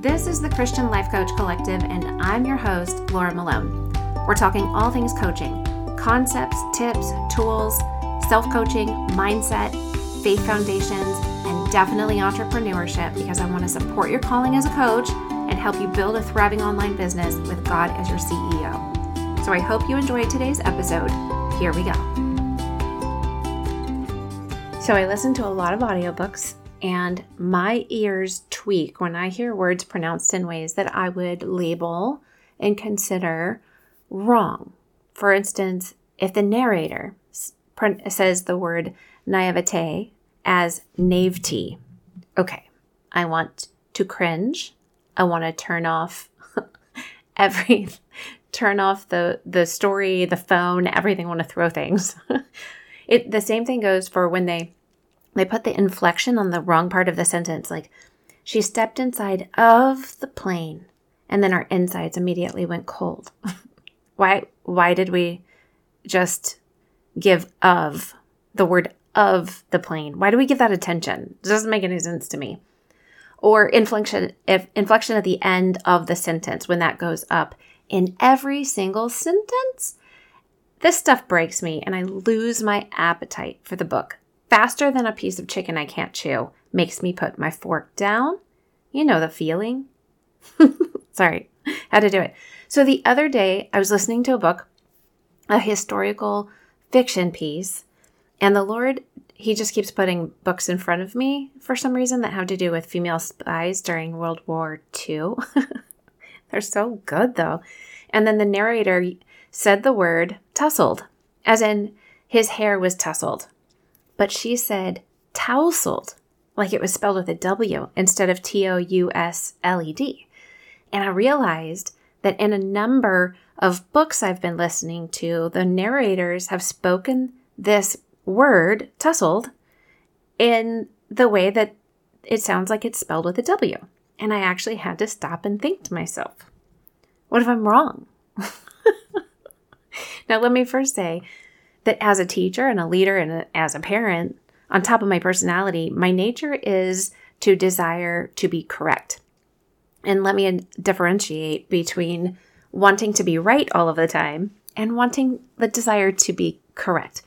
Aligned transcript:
This 0.00 0.26
is 0.26 0.40
the 0.40 0.48
Christian 0.48 0.88
Life 0.88 1.10
Coach 1.10 1.28
Collective, 1.36 1.82
and 1.84 2.22
I'm 2.22 2.46
your 2.46 2.56
host, 2.56 3.10
Laura 3.10 3.34
Malone. 3.34 3.92
We're 4.26 4.34
talking 4.34 4.62
all 4.74 4.90
things 4.90 5.12
coaching 5.12 5.62
concepts, 5.98 6.56
tips, 6.72 7.12
tools, 7.30 7.78
self 8.26 8.50
coaching, 8.50 8.88
mindset, 9.10 9.72
faith 10.22 10.40
foundations, 10.46 11.06
and 11.44 11.70
definitely 11.70 12.16
entrepreneurship 12.16 13.12
because 13.12 13.40
I 13.40 13.50
want 13.50 13.62
to 13.64 13.68
support 13.68 14.10
your 14.10 14.20
calling 14.20 14.54
as 14.54 14.64
a 14.64 14.70
coach 14.70 15.10
and 15.10 15.58
help 15.58 15.78
you 15.78 15.88
build 15.88 16.16
a 16.16 16.22
thriving 16.22 16.62
online 16.62 16.96
business 16.96 17.34
with 17.34 17.62
God 17.66 17.90
as 17.90 18.08
your 18.08 18.16
CEO. 18.16 19.44
So 19.44 19.52
I 19.52 19.58
hope 19.58 19.86
you 19.86 19.98
enjoyed 19.98 20.30
today's 20.30 20.60
episode. 20.60 21.10
Here 21.58 21.74
we 21.74 21.82
go. 21.82 21.92
So 24.80 24.94
I 24.94 25.04
listen 25.06 25.34
to 25.34 25.46
a 25.46 25.52
lot 25.52 25.74
of 25.74 25.80
audiobooks 25.80 26.54
and 26.82 27.24
my 27.36 27.86
ears 27.88 28.42
tweak 28.50 29.00
when 29.00 29.14
I 29.14 29.28
hear 29.28 29.54
words 29.54 29.84
pronounced 29.84 30.32
in 30.32 30.46
ways 30.46 30.74
that 30.74 30.94
I 30.94 31.08
would 31.08 31.42
label 31.42 32.22
and 32.58 32.76
consider 32.76 33.60
wrong. 34.08 34.72
For 35.14 35.32
instance, 35.32 35.94
if 36.18 36.32
the 36.32 36.42
narrator 36.42 37.14
says 38.08 38.44
the 38.44 38.58
word 38.58 38.94
naivete 39.26 40.12
as 40.44 40.82
naivety, 40.96 41.78
okay, 42.36 42.68
I 43.12 43.24
want 43.24 43.68
to 43.94 44.04
cringe. 44.04 44.74
I 45.16 45.24
want 45.24 45.44
to 45.44 45.52
turn 45.52 45.86
off 45.86 46.28
every 47.36 47.88
turn 48.52 48.80
off 48.80 49.08
the 49.08 49.40
the 49.44 49.66
story, 49.66 50.24
the 50.24 50.36
phone, 50.36 50.86
everything. 50.86 51.26
I 51.26 51.28
want 51.28 51.40
to 51.40 51.46
throw 51.46 51.68
things. 51.68 52.16
it 53.06 53.30
the 53.30 53.40
same 53.40 53.64
thing 53.64 53.80
goes 53.80 54.08
for 54.08 54.28
when 54.28 54.46
they 54.46 54.74
they 55.40 55.46
put 55.46 55.64
the 55.64 55.74
inflection 55.74 56.36
on 56.36 56.50
the 56.50 56.60
wrong 56.60 56.90
part 56.90 57.08
of 57.08 57.16
the 57.16 57.24
sentence, 57.24 57.70
like, 57.70 57.90
she 58.44 58.60
stepped 58.60 59.00
inside 59.00 59.48
of 59.56 60.18
the 60.18 60.26
plane, 60.26 60.84
and 61.30 61.42
then 61.42 61.54
our 61.54 61.66
insides 61.70 62.18
immediately 62.18 62.66
went 62.66 62.84
cold. 62.84 63.32
why, 64.16 64.44
why 64.64 64.92
did 64.92 65.08
we 65.08 65.42
just 66.06 66.58
give 67.18 67.50
of 67.62 68.12
the 68.54 68.66
word 68.66 68.92
of 69.14 69.64
the 69.70 69.78
plane? 69.78 70.18
Why 70.18 70.30
do 70.30 70.36
we 70.36 70.44
give 70.44 70.58
that 70.58 70.72
attention? 70.72 71.36
It 71.42 71.48
doesn't 71.48 71.70
make 71.70 71.84
any 71.84 71.98
sense 72.00 72.28
to 72.28 72.36
me. 72.36 72.60
Or 73.38 73.66
inflection, 73.66 74.32
if 74.46 74.66
inflection 74.76 75.16
at 75.16 75.24
the 75.24 75.42
end 75.42 75.78
of 75.86 76.06
the 76.06 76.16
sentence 76.16 76.68
when 76.68 76.80
that 76.80 76.98
goes 76.98 77.24
up 77.30 77.54
in 77.88 78.14
every 78.20 78.62
single 78.62 79.08
sentence. 79.08 79.96
This 80.80 80.98
stuff 80.98 81.26
breaks 81.26 81.62
me 81.62 81.82
and 81.86 81.96
I 81.96 82.02
lose 82.02 82.62
my 82.62 82.88
appetite 82.92 83.60
for 83.62 83.76
the 83.76 83.86
book 83.86 84.18
faster 84.50 84.90
than 84.90 85.06
a 85.06 85.12
piece 85.12 85.38
of 85.38 85.48
chicken 85.48 85.78
I 85.78 85.86
can't 85.86 86.12
chew, 86.12 86.50
makes 86.72 87.02
me 87.02 87.12
put 87.12 87.38
my 87.38 87.50
fork 87.50 87.94
down. 87.96 88.40
You 88.92 89.04
know 89.04 89.20
the 89.20 89.28
feeling. 89.28 89.86
Sorry, 91.12 91.48
had 91.90 92.00
to 92.00 92.10
do 92.10 92.20
it. 92.20 92.34
So 92.68 92.84
the 92.84 93.02
other 93.04 93.28
day, 93.28 93.70
I 93.72 93.78
was 93.78 93.90
listening 93.90 94.22
to 94.24 94.34
a 94.34 94.38
book, 94.38 94.66
a 95.48 95.60
historical 95.60 96.50
fiction 96.90 97.30
piece, 97.30 97.84
and 98.40 98.54
the 98.54 98.64
Lord, 98.64 99.04
He 99.34 99.54
just 99.54 99.72
keeps 99.72 99.90
putting 99.90 100.32
books 100.44 100.68
in 100.68 100.78
front 100.78 101.02
of 101.02 101.14
me 101.14 101.50
for 101.60 101.76
some 101.76 101.94
reason 101.94 102.20
that 102.20 102.32
have 102.32 102.46
to 102.48 102.56
do 102.56 102.70
with 102.70 102.86
female 102.86 103.18
spies 103.18 103.80
during 103.80 104.18
World 104.18 104.40
War 104.46 104.82
II. 105.08 105.34
They're 106.50 106.60
so 106.60 107.00
good, 107.06 107.36
though. 107.36 107.60
And 108.10 108.26
then 108.26 108.38
the 108.38 108.44
narrator 108.44 109.12
said 109.50 109.82
the 109.82 109.92
word 109.92 110.38
tussled, 110.52 111.04
as 111.46 111.62
in 111.62 111.94
his 112.26 112.50
hair 112.50 112.78
was 112.78 112.94
tousled 112.94 113.46
but 114.20 114.30
she 114.30 114.54
said 114.54 115.00
tousled, 115.32 116.12
like 116.54 116.74
it 116.74 116.80
was 116.82 116.92
spelled 116.92 117.16
with 117.16 117.30
a 117.30 117.34
W 117.34 117.88
instead 117.96 118.28
of 118.28 118.42
T 118.42 118.68
O 118.68 118.76
U 118.76 119.10
S 119.14 119.54
L 119.64 119.80
E 119.80 119.94
D. 119.94 120.26
And 120.92 121.02
I 121.02 121.06
realized 121.06 121.96
that 122.20 122.38
in 122.38 122.52
a 122.52 122.58
number 122.58 123.34
of 123.58 123.90
books 123.94 124.22
I've 124.22 124.42
been 124.42 124.58
listening 124.58 125.08
to, 125.08 125.48
the 125.54 125.64
narrators 125.64 126.48
have 126.48 126.62
spoken 126.62 127.32
this 127.56 127.96
word, 128.26 128.90
tussled, 128.98 129.52
in 130.38 130.90
the 131.10 131.26
way 131.26 131.48
that 131.48 131.74
it 132.22 132.42
sounds 132.42 132.68
like 132.68 132.84
it's 132.84 133.00
spelled 133.00 133.24
with 133.24 133.38
a 133.38 133.42
W. 133.42 133.78
And 134.18 134.34
I 134.34 134.40
actually 134.40 134.76
had 134.76 134.98
to 134.98 135.06
stop 135.06 135.46
and 135.46 135.62
think 135.62 135.84
to 135.84 135.94
myself, 135.94 136.44
what 137.30 137.40
if 137.40 137.48
I'm 137.48 137.66
wrong? 137.66 138.04
now, 140.28 140.38
let 140.38 140.52
me 140.52 140.66
first 140.66 140.94
say 140.94 141.22
that 141.90 141.98
as 142.00 142.20
a 142.20 142.24
teacher 142.24 142.68
and 142.68 142.78
a 142.78 142.86
leader 142.86 143.18
and 143.18 143.32
a, 143.32 143.46
as 143.52 143.74
a 143.74 143.80
parent, 143.80 144.38
on 144.70 144.80
top 144.80 145.02
of 145.02 145.08
my 145.08 145.18
personality, 145.18 145.90
my 145.90 146.12
nature 146.12 146.54
is 146.54 147.10
to 147.40 147.56
desire 147.56 148.28
to 148.36 148.46
be 148.46 148.62
correct. 148.62 149.20
And 150.04 150.22
let 150.22 150.36
me 150.36 150.68
differentiate 150.80 151.68
between 151.68 152.38
wanting 152.70 153.12
to 153.14 153.24
be 153.24 153.38
right 153.38 153.68
all 153.74 153.88
of 153.88 153.96
the 153.96 154.06
time 154.06 154.52
and 154.76 154.94
wanting 154.94 155.40
the 155.56 155.66
desire 155.66 156.12
to 156.12 156.32
be 156.32 156.60
correct. 156.76 157.22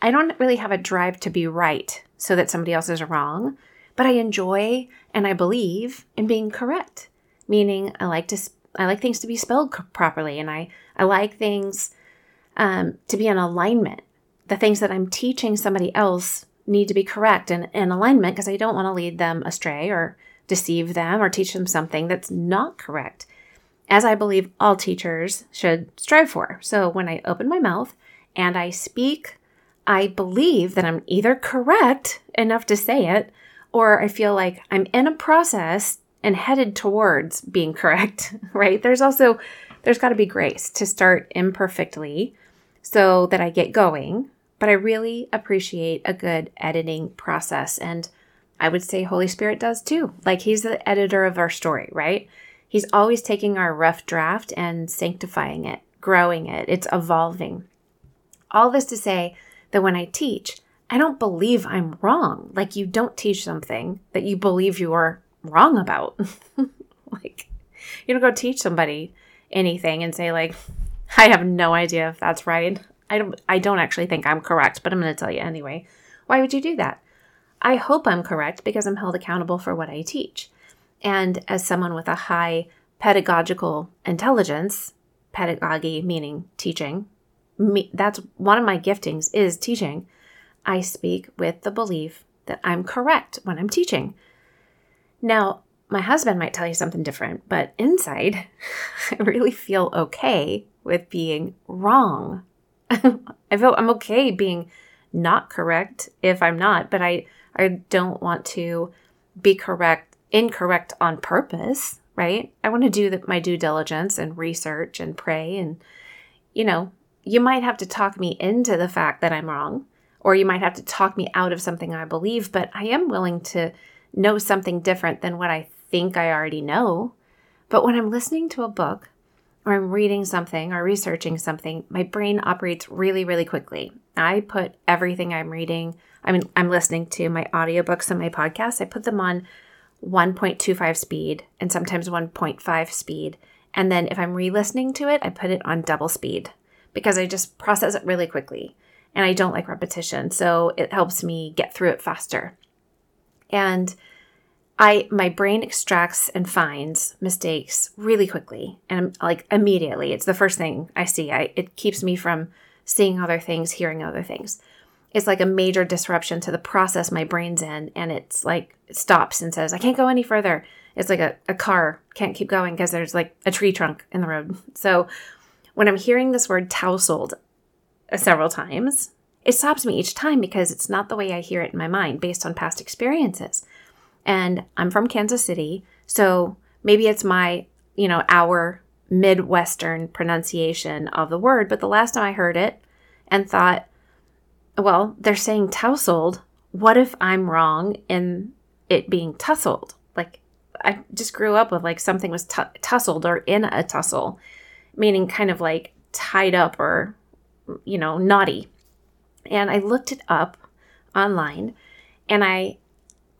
I 0.00 0.12
don't 0.12 0.38
really 0.38 0.56
have 0.56 0.70
a 0.70 0.78
drive 0.78 1.18
to 1.20 1.30
be 1.30 1.48
right 1.48 2.00
so 2.16 2.36
that 2.36 2.48
somebody 2.48 2.72
else 2.72 2.88
is 2.88 3.02
wrong, 3.02 3.58
but 3.96 4.06
I 4.06 4.10
enjoy 4.10 4.86
and 5.12 5.26
I 5.26 5.32
believe 5.32 6.06
in 6.16 6.28
being 6.28 6.52
correct. 6.52 7.08
Meaning 7.48 7.92
I 7.98 8.06
like 8.06 8.28
to 8.28 8.38
I 8.76 8.86
like 8.86 9.00
things 9.00 9.18
to 9.20 9.26
be 9.26 9.36
spelled 9.36 9.72
properly 9.92 10.38
and 10.38 10.48
I 10.48 10.68
I 10.96 11.02
like 11.02 11.36
things 11.36 11.90
um, 12.56 12.98
to 13.08 13.16
be 13.16 13.26
in 13.26 13.36
alignment. 13.36 14.02
The 14.48 14.56
things 14.56 14.80
that 14.80 14.90
I'm 14.90 15.08
teaching 15.08 15.56
somebody 15.56 15.94
else 15.94 16.46
need 16.66 16.88
to 16.88 16.94
be 16.94 17.04
correct 17.04 17.50
and 17.50 17.68
in 17.72 17.90
alignment 17.90 18.34
because 18.34 18.48
I 18.48 18.56
don't 18.56 18.74
want 18.74 18.86
to 18.86 18.92
lead 18.92 19.18
them 19.18 19.42
astray 19.44 19.90
or 19.90 20.16
deceive 20.46 20.94
them 20.94 21.22
or 21.22 21.28
teach 21.28 21.52
them 21.52 21.66
something 21.66 22.08
that's 22.08 22.30
not 22.30 22.78
correct, 22.78 23.26
as 23.88 24.04
I 24.04 24.14
believe 24.14 24.50
all 24.60 24.76
teachers 24.76 25.44
should 25.50 25.98
strive 25.98 26.30
for. 26.30 26.58
So 26.62 26.88
when 26.88 27.08
I 27.08 27.20
open 27.24 27.48
my 27.48 27.58
mouth 27.58 27.94
and 28.36 28.56
I 28.56 28.70
speak, 28.70 29.38
I 29.86 30.08
believe 30.08 30.74
that 30.74 30.84
I'm 30.84 31.02
either 31.06 31.34
correct 31.34 32.22
enough 32.34 32.66
to 32.66 32.76
say 32.76 33.06
it 33.08 33.32
or 33.72 34.00
I 34.00 34.08
feel 34.08 34.34
like 34.34 34.62
I'm 34.70 34.86
in 34.92 35.06
a 35.06 35.12
process 35.12 35.98
and 36.22 36.36
headed 36.36 36.74
towards 36.74 37.42
being 37.42 37.72
correct, 37.74 38.34
right? 38.52 38.82
There's 38.82 39.00
also 39.00 39.38
there's 39.82 39.98
got 39.98 40.08
to 40.08 40.14
be 40.14 40.24
grace 40.24 40.70
to 40.70 40.86
start 40.86 41.30
imperfectly 41.34 42.34
so 42.84 43.26
that 43.26 43.40
I 43.40 43.50
get 43.50 43.72
going. 43.72 44.30
But 44.60 44.68
I 44.68 44.72
really 44.72 45.28
appreciate 45.32 46.02
a 46.04 46.14
good 46.14 46.50
editing 46.58 47.08
process. 47.10 47.78
And 47.78 48.08
I 48.60 48.68
would 48.68 48.84
say 48.84 49.02
Holy 49.02 49.26
Spirit 49.26 49.58
does 49.58 49.82
too. 49.82 50.14
Like 50.24 50.42
He's 50.42 50.62
the 50.62 50.86
editor 50.88 51.24
of 51.24 51.38
our 51.38 51.50
story, 51.50 51.88
right? 51.90 52.28
He's 52.68 52.86
always 52.92 53.22
taking 53.22 53.58
our 53.58 53.74
rough 53.74 54.06
draft 54.06 54.52
and 54.56 54.90
sanctifying 54.90 55.64
it, 55.64 55.80
growing 56.00 56.46
it, 56.46 56.68
it's 56.68 56.86
evolving. 56.92 57.64
All 58.50 58.70
this 58.70 58.84
to 58.86 58.96
say 58.96 59.36
that 59.70 59.82
when 59.82 59.96
I 59.96 60.04
teach, 60.04 60.58
I 60.90 60.98
don't 60.98 61.18
believe 61.18 61.66
I'm 61.66 61.98
wrong. 62.00 62.50
Like 62.54 62.76
you 62.76 62.86
don't 62.86 63.16
teach 63.16 63.42
something 63.42 64.00
that 64.12 64.22
you 64.22 64.36
believe 64.36 64.78
you 64.78 64.92
are 64.92 65.20
wrong 65.42 65.78
about. 65.78 66.18
like 67.10 67.48
you 68.06 68.14
don't 68.14 68.20
go 68.20 68.30
teach 68.30 68.60
somebody 68.60 69.12
anything 69.50 70.02
and 70.02 70.14
say 70.14 70.32
like 70.32 70.54
I 71.16 71.28
have 71.28 71.46
no 71.46 71.74
idea 71.74 72.10
if 72.10 72.18
that's 72.18 72.46
right. 72.46 72.80
I 73.08 73.18
don't 73.18 73.40
I 73.48 73.58
don't 73.58 73.78
actually 73.78 74.06
think 74.06 74.26
I'm 74.26 74.40
correct, 74.40 74.82
but 74.82 74.92
I'm 74.92 75.00
going 75.00 75.14
to 75.14 75.18
tell 75.18 75.30
you 75.30 75.40
anyway. 75.40 75.86
Why 76.26 76.40
would 76.40 76.52
you 76.52 76.60
do 76.60 76.76
that? 76.76 77.02
I 77.62 77.76
hope 77.76 78.06
I'm 78.06 78.22
correct 78.22 78.64
because 78.64 78.86
I'm 78.86 78.96
held 78.96 79.14
accountable 79.14 79.58
for 79.58 79.74
what 79.74 79.88
I 79.88 80.02
teach. 80.02 80.50
And 81.02 81.44
as 81.48 81.64
someone 81.64 81.94
with 81.94 82.08
a 82.08 82.14
high 82.14 82.66
pedagogical 82.98 83.90
intelligence, 84.04 84.94
pedagogy 85.32 86.02
meaning 86.02 86.48
teaching, 86.56 87.06
me, 87.58 87.90
that's 87.92 88.20
one 88.36 88.58
of 88.58 88.64
my 88.64 88.78
giftings 88.78 89.30
is 89.32 89.56
teaching. 89.56 90.06
I 90.66 90.80
speak 90.80 91.28
with 91.38 91.62
the 91.62 91.70
belief 91.70 92.24
that 92.46 92.60
I'm 92.64 92.84
correct 92.84 93.38
when 93.44 93.58
I'm 93.58 93.68
teaching. 93.68 94.14
Now, 95.22 95.60
my 95.88 96.00
husband 96.00 96.38
might 96.38 96.54
tell 96.54 96.66
you 96.66 96.74
something 96.74 97.02
different, 97.02 97.48
but 97.48 97.74
inside, 97.78 98.46
I 99.10 99.22
really 99.22 99.50
feel 99.50 99.90
okay 99.94 100.64
with 100.84 101.10
being 101.10 101.54
wrong. 101.66 102.42
I 102.90 103.56
feel 103.56 103.74
I'm 103.76 103.90
okay 103.90 104.30
being 104.30 104.70
not 105.12 105.50
correct 105.50 106.10
if 106.22 106.42
I'm 106.42 106.58
not, 106.58 106.90
but 106.90 107.02
I 107.02 107.26
I 107.56 107.68
don't 107.68 108.22
want 108.22 108.44
to 108.46 108.92
be 109.40 109.54
correct 109.54 110.16
incorrect 110.30 110.92
on 111.00 111.18
purpose, 111.18 112.00
right? 112.16 112.52
I 112.62 112.68
want 112.68 112.82
to 112.82 112.90
do 112.90 113.08
the, 113.08 113.22
my 113.26 113.38
due 113.38 113.56
diligence 113.56 114.18
and 114.18 114.36
research 114.36 115.00
and 115.00 115.16
pray 115.16 115.56
and 115.56 115.82
you 116.52 116.64
know, 116.64 116.92
you 117.24 117.40
might 117.40 117.62
have 117.62 117.76
to 117.78 117.86
talk 117.86 118.18
me 118.18 118.36
into 118.38 118.76
the 118.76 118.88
fact 118.88 119.20
that 119.20 119.32
I'm 119.32 119.48
wrong 119.48 119.86
or 120.20 120.34
you 120.34 120.46
might 120.46 120.60
have 120.60 120.74
to 120.74 120.82
talk 120.82 121.16
me 121.16 121.28
out 121.34 121.52
of 121.52 121.60
something 121.60 121.94
I 121.94 122.04
believe, 122.04 122.52
but 122.52 122.70
I 122.74 122.84
am 122.84 123.08
willing 123.08 123.40
to 123.42 123.72
know 124.14 124.38
something 124.38 124.80
different 124.80 125.20
than 125.20 125.38
what 125.38 125.50
I 125.50 125.68
think 125.90 126.16
I 126.16 126.32
already 126.32 126.62
know. 126.62 127.14
But 127.68 127.84
when 127.84 127.94
I'm 127.94 128.10
listening 128.10 128.48
to 128.50 128.62
a 128.62 128.68
book 128.68 129.10
or 129.64 129.74
I'm 129.74 129.90
reading 129.90 130.24
something 130.24 130.72
or 130.72 130.82
researching 130.82 131.38
something, 131.38 131.84
my 131.88 132.02
brain 132.02 132.40
operates 132.42 132.88
really, 132.88 133.24
really 133.24 133.44
quickly. 133.44 133.92
I 134.16 134.40
put 134.40 134.74
everything 134.86 135.32
I'm 135.32 135.50
reading, 135.50 135.96
I 136.22 136.32
mean, 136.32 136.42
I'm 136.56 136.70
listening 136.70 137.06
to 137.06 137.28
my 137.28 137.46
audiobooks 137.52 138.10
and 138.10 138.20
my 138.20 138.28
podcasts, 138.28 138.80
I 138.80 138.86
put 138.86 139.04
them 139.04 139.20
on 139.20 139.46
1.25 140.04 140.96
speed 140.96 141.44
and 141.60 141.72
sometimes 141.72 142.08
1.5 142.08 142.90
speed. 142.90 143.38
And 143.72 143.90
then 143.90 144.08
if 144.10 144.18
I'm 144.18 144.34
re 144.34 144.50
listening 144.50 144.92
to 144.94 145.08
it, 145.08 145.20
I 145.22 145.30
put 145.30 145.50
it 145.50 145.64
on 145.64 145.82
double 145.82 146.08
speed 146.08 146.50
because 146.92 147.18
I 147.18 147.26
just 147.26 147.58
process 147.58 147.94
it 147.94 148.04
really 148.04 148.26
quickly 148.26 148.76
and 149.14 149.24
I 149.24 149.32
don't 149.32 149.52
like 149.52 149.68
repetition. 149.68 150.30
So 150.30 150.72
it 150.76 150.92
helps 150.92 151.24
me 151.24 151.52
get 151.56 151.74
through 151.74 151.90
it 151.90 152.02
faster. 152.02 152.56
And 153.50 153.94
I 154.78 155.06
my 155.10 155.28
brain 155.28 155.62
extracts 155.62 156.28
and 156.30 156.48
finds 156.48 157.16
mistakes 157.20 157.90
really 157.96 158.26
quickly 158.26 158.78
and 158.88 159.16
like 159.22 159.46
immediately. 159.50 160.12
It's 160.12 160.24
the 160.24 160.34
first 160.34 160.58
thing 160.58 160.90
I 160.96 161.04
see. 161.04 161.30
I 161.30 161.52
it 161.54 161.76
keeps 161.76 162.02
me 162.02 162.16
from 162.16 162.48
seeing 162.84 163.20
other 163.20 163.38
things, 163.38 163.72
hearing 163.72 164.02
other 164.02 164.22
things. 164.22 164.60
It's 165.12 165.28
like 165.28 165.40
a 165.40 165.46
major 165.46 165.84
disruption 165.84 166.40
to 166.40 166.50
the 166.50 166.58
process 166.58 167.12
my 167.12 167.22
brain's 167.22 167.62
in 167.62 167.92
and 167.94 168.10
it's 168.10 168.44
like 168.44 168.76
it 168.88 168.96
stops 168.96 169.40
and 169.40 169.54
says, 169.54 169.72
I 169.72 169.78
can't 169.78 169.96
go 169.96 170.08
any 170.08 170.24
further. 170.24 170.66
It's 170.96 171.08
like 171.08 171.20
a, 171.20 171.36
a 171.48 171.54
car 171.54 172.00
can't 172.14 172.34
keep 172.34 172.48
going 172.48 172.74
because 172.74 172.90
there's 172.90 173.14
like 173.14 173.34
a 173.46 173.50
tree 173.52 173.72
trunk 173.72 174.04
in 174.10 174.20
the 174.20 174.26
road. 174.26 174.56
So 174.74 175.06
when 175.74 175.88
I'm 175.88 175.96
hearing 175.96 176.30
this 176.30 176.48
word 176.48 176.70
tousled 176.70 177.34
several 178.16 178.48
times, 178.48 179.10
it 179.44 179.52
stops 179.52 179.84
me 179.84 179.98
each 179.98 180.14
time 180.14 180.40
because 180.40 180.70
it's 180.70 180.88
not 180.88 181.08
the 181.08 181.16
way 181.16 181.32
I 181.32 181.40
hear 181.40 181.62
it 181.62 181.72
in 181.72 181.78
my 181.78 181.88
mind 181.88 182.20
based 182.20 182.46
on 182.46 182.54
past 182.54 182.80
experiences. 182.80 183.64
And 184.24 184.64
I'm 184.76 184.90
from 184.90 185.06
Kansas 185.06 185.44
City, 185.44 185.84
so 186.06 186.56
maybe 186.82 187.08
it's 187.08 187.24
my, 187.24 187.66
you 187.94 188.08
know, 188.08 188.22
our 188.28 188.82
Midwestern 189.10 190.08
pronunciation 190.08 191.08
of 191.08 191.30
the 191.30 191.38
word. 191.38 191.68
But 191.68 191.80
the 191.80 191.88
last 191.88 192.14
time 192.14 192.24
I 192.24 192.32
heard 192.32 192.56
it 192.56 192.82
and 193.28 193.48
thought, 193.48 193.86
well, 194.76 195.16
they're 195.18 195.36
saying 195.36 195.70
tousled. 195.70 196.40
What 196.72 196.96
if 196.96 197.14
I'm 197.20 197.50
wrong 197.50 197.96
in 198.08 198.52
it 198.88 199.10
being 199.10 199.34
tussled? 199.34 199.94
Like, 200.16 200.40
I 200.82 201.00
just 201.12 201.32
grew 201.32 201.54
up 201.54 201.70
with 201.70 201.84
like 201.84 202.00
something 202.00 202.30
was 202.30 202.44
t- 202.44 202.62
tussled 202.80 203.24
or 203.24 203.38
in 203.38 203.64
a 203.64 203.82
tussle, 203.82 204.38
meaning 204.96 205.28
kind 205.28 205.50
of 205.50 205.60
like 205.60 205.92
tied 206.12 206.54
up 206.54 206.80
or, 206.80 207.14
you 207.84 207.98
know, 207.98 208.18
naughty. 208.18 208.68
And 209.46 209.70
I 209.70 209.78
looked 209.78 210.12
it 210.12 210.22
up 210.28 210.56
online 211.14 211.74
and 212.28 212.42
I 212.42 212.78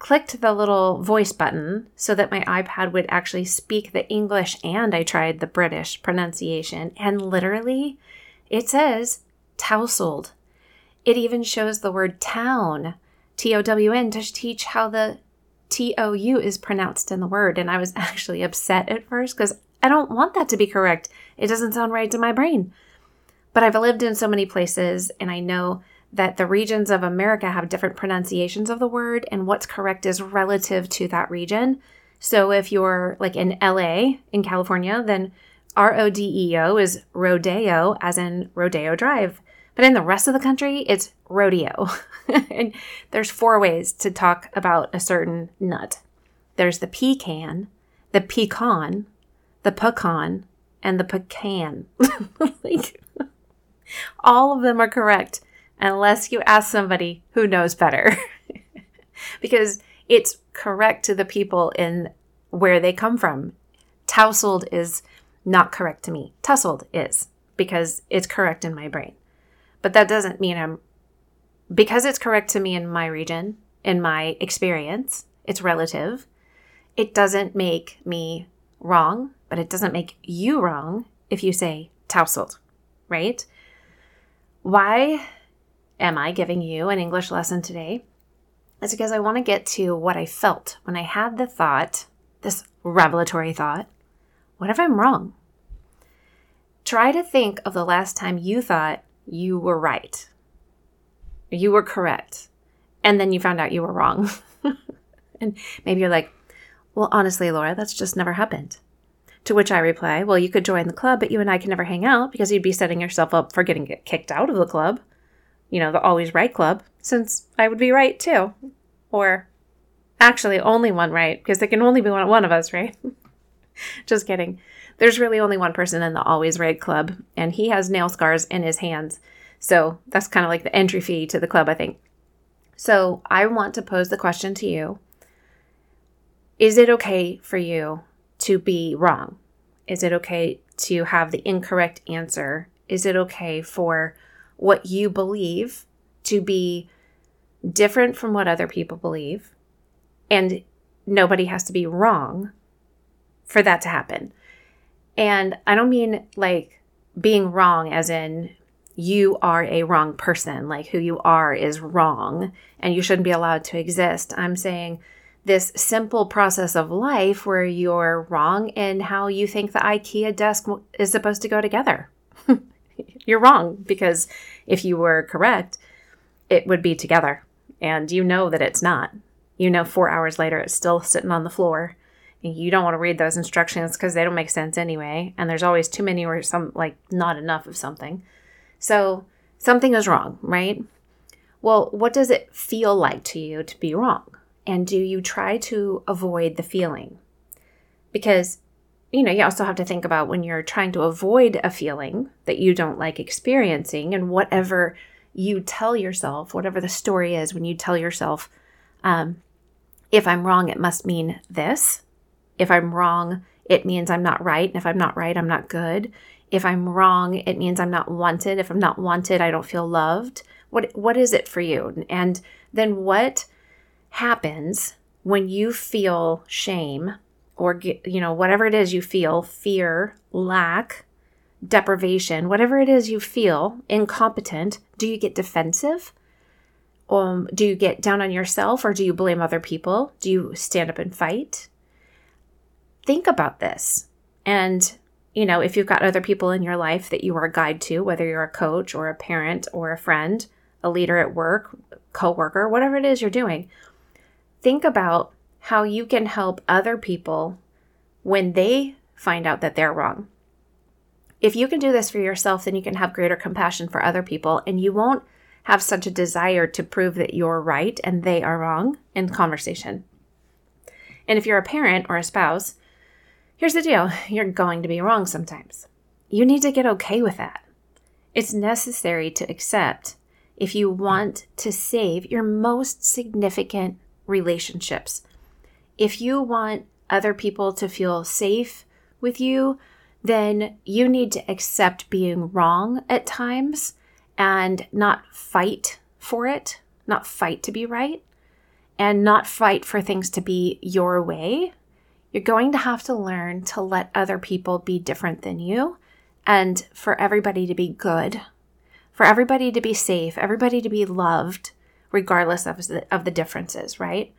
clicked 0.04 0.42
the 0.42 0.52
little 0.52 1.00
voice 1.02 1.32
button 1.32 1.86
so 1.96 2.14
that 2.14 2.30
my 2.30 2.40
iPad 2.40 2.92
would 2.92 3.06
actually 3.08 3.46
speak 3.46 3.90
the 3.90 4.06
English 4.10 4.58
and 4.62 4.94
I 4.94 5.02
tried 5.02 5.40
the 5.40 5.46
British 5.46 6.02
pronunciation. 6.02 6.92
And 6.98 7.22
literally, 7.22 7.96
it 8.50 8.68
says 8.68 9.20
tousled. 9.56 10.32
It 11.06 11.16
even 11.16 11.42
shows 11.42 11.80
the 11.80 11.90
word 11.90 12.20
town, 12.20 12.96
T 13.38 13.54
O 13.54 13.62
W 13.62 13.92
N, 13.92 14.10
to 14.10 14.20
teach 14.20 14.64
how 14.64 14.90
the 14.90 15.20
T 15.70 15.94
O 15.96 16.12
U 16.12 16.38
is 16.38 16.58
pronounced 16.58 17.10
in 17.10 17.20
the 17.20 17.26
word. 17.26 17.56
And 17.56 17.70
I 17.70 17.78
was 17.78 17.94
actually 17.96 18.42
upset 18.42 18.90
at 18.90 19.08
first 19.08 19.34
because 19.34 19.56
I 19.82 19.88
don't 19.88 20.10
want 20.10 20.34
that 20.34 20.50
to 20.50 20.58
be 20.58 20.66
correct. 20.66 21.08
It 21.38 21.46
doesn't 21.46 21.72
sound 21.72 21.92
right 21.92 22.10
to 22.10 22.18
my 22.18 22.32
brain. 22.32 22.74
But 23.54 23.62
I've 23.62 23.74
lived 23.74 24.02
in 24.02 24.14
so 24.14 24.28
many 24.28 24.44
places 24.44 25.10
and 25.18 25.30
I 25.30 25.40
know 25.40 25.82
that 26.14 26.36
the 26.36 26.46
regions 26.46 26.90
of 26.90 27.02
America 27.02 27.50
have 27.50 27.68
different 27.68 27.96
pronunciations 27.96 28.70
of 28.70 28.78
the 28.78 28.86
word, 28.86 29.26
and 29.30 29.46
what's 29.46 29.66
correct 29.66 30.06
is 30.06 30.22
relative 30.22 30.88
to 30.90 31.08
that 31.08 31.30
region. 31.30 31.80
So 32.18 32.52
if 32.52 32.72
you're 32.72 33.16
like 33.18 33.36
in 33.36 33.58
LA 33.60 34.18
in 34.32 34.42
California, 34.42 35.02
then 35.04 35.32
R 35.76 35.94
O 35.94 36.08
D 36.08 36.50
E 36.50 36.56
O 36.56 36.76
is 36.76 37.02
rodeo, 37.12 37.96
as 38.00 38.16
in 38.16 38.50
Rodeo 38.54 38.94
Drive. 38.94 39.40
But 39.74 39.84
in 39.84 39.94
the 39.94 40.02
rest 40.02 40.28
of 40.28 40.34
the 40.34 40.40
country, 40.40 40.80
it's 40.82 41.12
rodeo. 41.28 41.88
and 42.28 42.72
there's 43.10 43.30
four 43.30 43.58
ways 43.58 43.92
to 43.94 44.10
talk 44.10 44.48
about 44.54 44.94
a 44.94 45.00
certain 45.00 45.50
nut 45.58 46.00
there's 46.56 46.78
the 46.78 46.86
pecan, 46.86 47.68
the 48.12 48.20
pecan, 48.20 49.06
the 49.64 49.72
pecan, 49.72 50.46
and 50.82 51.00
the 51.00 51.04
pecan. 51.04 51.86
like, 52.62 53.02
all 54.20 54.56
of 54.56 54.62
them 54.62 54.80
are 54.80 54.88
correct 54.88 55.40
unless 55.80 56.32
you 56.32 56.40
ask 56.42 56.70
somebody 56.70 57.22
who 57.32 57.46
knows 57.46 57.74
better. 57.74 58.16
because 59.40 59.80
it's 60.08 60.38
correct 60.52 61.04
to 61.06 61.14
the 61.14 61.24
people 61.24 61.70
in 61.70 62.10
where 62.50 62.80
they 62.80 62.92
come 62.92 63.16
from. 63.16 63.52
Tousled 64.06 64.68
is 64.70 65.02
not 65.44 65.72
correct 65.72 66.02
to 66.04 66.10
me. 66.10 66.32
Tussled 66.42 66.86
is 66.92 67.28
because 67.56 68.02
it's 68.10 68.26
correct 68.26 68.64
in 68.64 68.74
my 68.74 68.88
brain. 68.88 69.14
But 69.82 69.92
that 69.92 70.08
doesn't 70.08 70.40
mean 70.40 70.56
I'm 70.56 70.78
because 71.72 72.04
it's 72.04 72.18
correct 72.18 72.50
to 72.50 72.60
me 72.60 72.74
in 72.74 72.86
my 72.86 73.06
region, 73.06 73.56
in 73.82 74.00
my 74.00 74.36
experience, 74.38 75.26
it's 75.44 75.62
relative. 75.62 76.26
It 76.96 77.14
doesn't 77.14 77.54
make 77.54 77.98
me 78.04 78.46
wrong, 78.80 79.30
but 79.48 79.58
it 79.58 79.70
doesn't 79.70 79.92
make 79.92 80.16
you 80.22 80.60
wrong 80.60 81.06
if 81.30 81.42
you 81.42 81.52
say 81.52 81.90
tousled, 82.06 82.58
right? 83.08 83.44
Why 84.62 85.26
am 85.98 86.18
I 86.18 86.32
giving 86.32 86.62
you 86.62 86.88
an 86.88 86.98
English 86.98 87.30
lesson 87.30 87.62
today? 87.62 88.04
It's 88.82 88.92
because 88.92 89.12
I 89.12 89.18
want 89.18 89.36
to 89.36 89.42
get 89.42 89.66
to 89.66 89.96
what 89.96 90.16
I 90.16 90.26
felt 90.26 90.78
when 90.84 90.96
I 90.96 91.02
had 91.02 91.38
the 91.38 91.46
thought, 91.46 92.06
this 92.42 92.64
revelatory 92.82 93.52
thought, 93.52 93.88
what 94.58 94.70
if 94.70 94.78
I'm 94.78 95.00
wrong? 95.00 95.34
Try 96.84 97.12
to 97.12 97.22
think 97.22 97.60
of 97.64 97.72
the 97.72 97.84
last 97.84 98.16
time 98.16 98.38
you 98.38 98.60
thought 98.60 99.02
you 99.26 99.58
were 99.58 99.78
right, 99.78 100.28
you 101.50 101.70
were 101.70 101.82
correct, 101.82 102.48
and 103.02 103.18
then 103.18 103.32
you 103.32 103.40
found 103.40 103.60
out 103.60 103.72
you 103.72 103.82
were 103.82 103.92
wrong. 103.92 104.28
and 105.40 105.56
maybe 105.86 106.00
you're 106.00 106.10
like, 106.10 106.30
well, 106.94 107.08
honestly, 107.10 107.50
Laura, 107.50 107.74
that's 107.74 107.94
just 107.94 108.16
never 108.16 108.34
happened. 108.34 108.78
To 109.44 109.54
which 109.54 109.72
I 109.72 109.78
reply, 109.78 110.24
well, 110.24 110.38
you 110.38 110.48
could 110.48 110.64
join 110.64 110.86
the 110.86 110.92
club, 110.92 111.20
but 111.20 111.30
you 111.30 111.40
and 111.40 111.50
I 111.50 111.58
can 111.58 111.70
never 111.70 111.84
hang 111.84 112.04
out 112.04 112.32
because 112.32 112.50
you'd 112.50 112.62
be 112.62 112.72
setting 112.72 113.00
yourself 113.00 113.34
up 113.34 113.52
for 113.52 113.62
getting 113.62 113.86
kicked 114.04 114.32
out 114.32 114.50
of 114.50 114.56
the 114.56 114.66
club 114.66 115.00
you 115.70 115.80
know, 115.80 115.92
the 115.92 116.00
Always 116.00 116.34
Right 116.34 116.52
Club, 116.52 116.82
since 117.00 117.46
I 117.58 117.68
would 117.68 117.78
be 117.78 117.90
right 117.90 118.18
too. 118.18 118.54
Or 119.10 119.48
actually, 120.20 120.60
only 120.60 120.92
one 120.92 121.10
right, 121.10 121.38
because 121.38 121.58
there 121.58 121.68
can 121.68 121.82
only 121.82 122.00
be 122.00 122.10
one, 122.10 122.26
one 122.28 122.44
of 122.44 122.52
us, 122.52 122.72
right? 122.72 122.96
Just 124.06 124.26
kidding. 124.26 124.60
There's 124.98 125.18
really 125.18 125.40
only 125.40 125.56
one 125.56 125.72
person 125.72 126.02
in 126.02 126.12
the 126.14 126.22
Always 126.22 126.58
Right 126.58 126.80
Club, 126.80 127.16
and 127.36 127.52
he 127.52 127.68
has 127.68 127.90
nail 127.90 128.08
scars 128.08 128.44
in 128.46 128.62
his 128.62 128.78
hands. 128.78 129.20
So 129.58 129.98
that's 130.06 130.28
kind 130.28 130.44
of 130.44 130.50
like 130.50 130.62
the 130.62 130.74
entry 130.74 131.00
fee 131.00 131.26
to 131.28 131.40
the 131.40 131.46
club, 131.46 131.68
I 131.68 131.74
think. 131.74 131.98
So 132.76 133.22
I 133.26 133.46
want 133.46 133.74
to 133.74 133.82
pose 133.82 134.08
the 134.08 134.16
question 134.16 134.54
to 134.54 134.66
you 134.66 134.98
Is 136.58 136.76
it 136.78 136.90
okay 136.90 137.40
for 137.42 137.56
you 137.56 138.02
to 138.40 138.58
be 138.58 138.94
wrong? 138.94 139.38
Is 139.86 140.02
it 140.02 140.12
okay 140.12 140.60
to 140.76 141.04
have 141.04 141.30
the 141.30 141.46
incorrect 141.48 142.02
answer? 142.08 142.68
Is 142.88 143.06
it 143.06 143.16
okay 143.16 143.62
for 143.62 144.16
what 144.56 144.86
you 144.86 145.10
believe 145.10 145.86
to 146.24 146.40
be 146.40 146.88
different 147.68 148.16
from 148.16 148.32
what 148.32 148.48
other 148.48 148.66
people 148.66 148.96
believe. 148.96 149.54
And 150.30 150.62
nobody 151.06 151.46
has 151.46 151.64
to 151.64 151.72
be 151.72 151.86
wrong 151.86 152.52
for 153.44 153.62
that 153.62 153.80
to 153.82 153.88
happen. 153.88 154.32
And 155.16 155.56
I 155.66 155.74
don't 155.74 155.90
mean 155.90 156.26
like 156.36 156.80
being 157.18 157.52
wrong 157.52 157.92
as 157.92 158.10
in 158.10 158.50
you 158.96 159.38
are 159.42 159.64
a 159.64 159.82
wrong 159.82 160.14
person, 160.14 160.68
like 160.68 160.88
who 160.88 160.98
you 160.98 161.18
are 161.20 161.52
is 161.52 161.80
wrong 161.80 162.52
and 162.78 162.94
you 162.94 163.02
shouldn't 163.02 163.24
be 163.24 163.30
allowed 163.30 163.64
to 163.64 163.78
exist. 163.78 164.32
I'm 164.36 164.56
saying 164.56 165.00
this 165.44 165.72
simple 165.76 166.26
process 166.26 166.74
of 166.74 166.90
life 166.90 167.44
where 167.44 167.64
you're 167.64 168.26
wrong 168.30 168.68
in 168.70 169.00
how 169.00 169.26
you 169.26 169.46
think 169.46 169.72
the 169.72 169.78
IKEA 169.80 170.34
desk 170.34 170.66
is 170.98 171.10
supposed 171.10 171.42
to 171.42 171.48
go 171.48 171.60
together. 171.60 172.08
you're 173.26 173.40
wrong 173.40 173.76
because 173.86 174.28
if 174.66 174.84
you 174.84 174.96
were 174.96 175.26
correct, 175.28 175.78
it 176.50 176.66
would 176.66 176.82
be 176.82 176.94
together. 176.94 177.44
And 177.80 178.10
you 178.10 178.24
know 178.24 178.50
that 178.50 178.62
it's 178.62 178.82
not. 178.82 179.10
You 179.56 179.70
know, 179.70 179.84
four 179.84 180.08
hours 180.08 180.38
later, 180.38 180.58
it's 180.58 180.74
still 180.74 181.00
sitting 181.00 181.30
on 181.30 181.44
the 181.44 181.50
floor. 181.50 181.96
And 182.42 182.56
you 182.56 182.70
don't 182.70 182.84
want 182.84 182.94
to 182.94 182.98
read 182.98 183.18
those 183.18 183.36
instructions 183.36 183.96
because 183.96 184.14
they 184.14 184.24
don't 184.24 184.34
make 184.34 184.50
sense 184.50 184.76
anyway. 184.76 185.34
And 185.38 185.48
there's 185.48 185.62
always 185.62 185.88
too 185.88 186.02
many 186.02 186.26
or 186.26 186.42
some, 186.42 186.72
like, 186.74 186.96
not 187.10 187.36
enough 187.36 187.66
of 187.66 187.76
something. 187.76 188.22
So 188.78 189.24
something 189.58 189.94
is 189.94 190.08
wrong, 190.08 190.38
right? 190.42 190.82
Well, 191.62 191.88
what 191.92 192.12
does 192.12 192.30
it 192.30 192.54
feel 192.54 192.94
like 192.94 193.24
to 193.24 193.38
you 193.38 193.62
to 193.62 193.80
be 193.80 193.94
wrong? 193.94 194.24
And 194.66 194.86
do 194.86 194.98
you 194.98 195.20
try 195.20 195.56
to 195.58 196.02
avoid 196.06 196.56
the 196.56 196.62
feeling? 196.62 197.18
Because 198.12 198.58
you 199.14 199.22
know, 199.22 199.30
you 199.30 199.44
also 199.44 199.64
have 199.64 199.76
to 199.76 199.84
think 199.84 200.04
about 200.04 200.26
when 200.26 200.42
you're 200.42 200.62
trying 200.62 200.90
to 200.90 201.02
avoid 201.02 201.60
a 201.62 201.70
feeling 201.70 202.30
that 202.46 202.58
you 202.58 202.74
don't 202.74 202.98
like 202.98 203.20
experiencing 203.20 204.12
and 204.12 204.28
whatever 204.28 204.96
you 205.32 205.60
tell 205.60 205.94
yourself, 205.94 206.52
whatever 206.52 206.80
the 206.80 206.88
story 206.88 207.36
is, 207.36 207.54
when 207.54 207.64
you 207.64 207.76
tell 207.76 207.96
yourself, 207.96 208.50
um, 209.04 209.40
if 210.10 210.26
I'm 210.26 210.44
wrong, 210.44 210.68
it 210.68 210.80
must 210.80 211.06
mean 211.06 211.40
this. 211.48 212.02
If 212.58 212.72
I'm 212.72 212.92
wrong, 212.92 213.44
it 213.66 213.86
means 213.86 214.10
I'm 214.10 214.24
not 214.24 214.42
right. 214.42 214.68
And 214.68 214.76
if 214.76 214.84
I'm 214.84 214.98
not 214.98 215.16
right, 215.16 215.36
I'm 215.36 215.48
not 215.48 215.68
good. 215.68 216.10
If 216.50 216.64
I'm 216.64 216.88
wrong, 216.88 217.36
it 217.36 217.56
means 217.56 217.78
I'm 217.78 217.92
not 217.92 218.10
wanted. 218.10 218.58
If 218.58 218.68
I'm 218.68 218.80
not 218.80 218.98
wanted, 218.98 219.40
I 219.40 219.52
don't 219.52 219.64
feel 219.64 219.86
loved. 219.86 220.42
What 220.70 220.90
what 220.96 221.16
is 221.16 221.32
it 221.32 221.46
for 221.46 221.60
you? 221.60 222.04
And 222.10 222.40
then 222.72 222.96
what 222.96 223.44
happens 224.10 224.96
when 225.22 225.48
you 225.48 225.72
feel 225.72 226.42
shame 226.48 227.14
or 227.56 227.80
you 227.82 228.20
know 228.20 228.32
whatever 228.32 228.66
it 228.66 228.74
is 228.74 228.92
you 228.92 229.02
feel, 229.02 229.42
fear, 229.42 230.16
lack, 230.32 231.04
deprivation, 231.66 232.48
whatever 232.48 232.78
it 232.78 232.88
is 232.88 233.10
you 233.10 233.20
feel, 233.20 233.78
incompetent, 233.88 234.78
do 234.98 235.06
you 235.06 235.16
get 235.16 235.34
defensive? 235.34 236.12
Um, 237.08 237.48
do 237.54 237.66
you 237.66 237.74
get 237.74 238.00
down 238.00 238.22
on 238.22 238.30
yourself 238.30 238.84
or 238.84 238.92
do 238.94 239.04
you 239.04 239.12
blame 239.12 239.40
other 239.40 239.60
people? 239.60 240.12
Do 240.20 240.30
you 240.30 240.54
stand 240.54 240.90
up 240.90 240.98
and 240.98 241.14
fight? 241.14 241.68
Think 243.06 243.26
about 243.26 243.60
this. 243.60 244.08
And, 244.46 244.96
you 245.34 245.44
know, 245.44 245.60
if 245.60 245.76
you've 245.76 245.86
got 245.86 246.02
other 246.02 246.22
people 246.22 246.50
in 246.50 246.62
your 246.62 246.76
life 246.76 247.10
that 247.10 247.22
you 247.22 247.36
are 247.36 247.44
a 247.44 247.52
guide 247.52 247.80
to, 247.82 248.00
whether 248.00 248.24
you're 248.26 248.42
a 248.42 248.48
coach 248.48 248.94
or 248.94 249.08
a 249.08 249.14
parent 249.14 249.68
or 249.72 249.92
a 249.92 249.98
friend, 249.98 250.46
a 250.82 250.90
leader 250.90 251.18
at 251.18 251.34
work, 251.34 251.76
coworker, 252.12 252.68
whatever 252.68 252.96
it 252.96 253.04
is 253.04 253.20
you're 253.20 253.30
doing, 253.30 253.68
think 254.62 254.84
about 254.84 255.32
how 255.68 255.82
you 255.82 256.04
can 256.04 256.26
help 256.26 256.60
other 256.68 256.98
people 256.98 257.58
when 258.22 258.52
they 258.52 258.94
find 259.14 259.46
out 259.46 259.62
that 259.62 259.74
they're 259.74 259.94
wrong. 259.94 260.28
If 261.40 261.56
you 261.56 261.68
can 261.68 261.78
do 261.78 261.90
this 261.90 262.10
for 262.10 262.18
yourself, 262.18 262.66
then 262.66 262.76
you 262.76 262.82
can 262.82 262.96
have 262.96 263.14
greater 263.14 263.34
compassion 263.34 263.88
for 263.88 264.04
other 264.04 264.22
people 264.22 264.60
and 264.66 264.78
you 264.78 264.92
won't 264.92 265.22
have 265.62 265.82
such 265.82 266.06
a 266.06 266.10
desire 266.10 266.66
to 266.66 266.82
prove 266.82 267.14
that 267.14 267.32
you're 267.32 267.62
right 267.62 267.98
and 268.04 268.22
they 268.22 268.42
are 268.42 268.58
wrong 268.58 268.98
in 269.14 269.30
conversation. 269.30 270.04
And 271.26 271.38
if 271.38 271.46
you're 271.46 271.56
a 271.56 271.62
parent 271.62 272.06
or 272.10 272.18
a 272.18 272.22
spouse, 272.22 272.74
here's 273.56 273.72
the 273.72 273.80
deal 273.80 274.10
you're 274.28 274.44
going 274.44 274.82
to 274.82 274.88
be 274.88 275.00
wrong 275.00 275.24
sometimes. 275.24 275.88
You 276.28 276.44
need 276.44 276.60
to 276.60 276.72
get 276.72 276.84
okay 276.84 277.22
with 277.22 277.38
that. 277.38 277.64
It's 278.34 278.52
necessary 278.52 279.30
to 279.30 279.50
accept 279.50 280.16
if 280.58 280.74
you 280.74 280.90
want 280.90 281.46
to 281.56 281.72
save 281.72 282.30
your 282.30 282.42
most 282.42 283.02
significant 283.02 283.98
relationships. 284.26 285.22
If 285.98 286.20
you 286.20 286.40
want 286.40 286.86
other 287.10 287.34
people 287.34 287.72
to 287.74 287.88
feel 287.88 288.24
safe 288.24 288.84
with 289.20 289.40
you, 289.40 289.78
then 290.22 290.78
you 290.84 291.08
need 291.08 291.32
to 291.32 291.50
accept 291.50 292.10
being 292.10 292.50
wrong 292.50 293.04
at 293.08 293.26
times 293.26 293.94
and 294.36 294.86
not 294.90 295.22
fight 295.32 295.98
for 296.18 296.46
it, 296.46 296.80
not 297.06 297.26
fight 297.26 297.62
to 297.62 297.72
be 297.72 297.86
right, 297.86 298.22
and 298.98 299.22
not 299.22 299.46
fight 299.46 299.84
for 299.84 300.00
things 300.00 300.30
to 300.30 300.40
be 300.40 300.78
your 300.80 301.22
way, 301.22 301.72
you're 302.32 302.42
going 302.42 302.72
to 302.72 302.78
have 302.78 303.02
to 303.04 303.14
learn 303.14 303.62
to 303.62 303.80
let 303.80 304.10
other 304.14 304.38
people 304.38 304.80
be 304.80 304.98
different 304.98 305.42
than 305.42 305.60
you 305.60 305.98
and 306.46 306.86
for 306.92 307.18
everybody 307.20 307.66
to 307.66 307.74
be 307.74 307.88
good, 307.88 308.40
for 309.12 309.24
everybody 309.24 309.70
to 309.70 309.80
be 309.80 309.94
safe, 309.94 310.36
everybody 310.36 310.80
to 310.80 310.88
be 310.88 311.04
loved, 311.04 311.70
regardless 312.10 312.66
of 312.66 312.76
the, 312.88 313.06
of 313.14 313.24
the 313.24 313.30
differences, 313.30 314.00
right? 314.00 314.34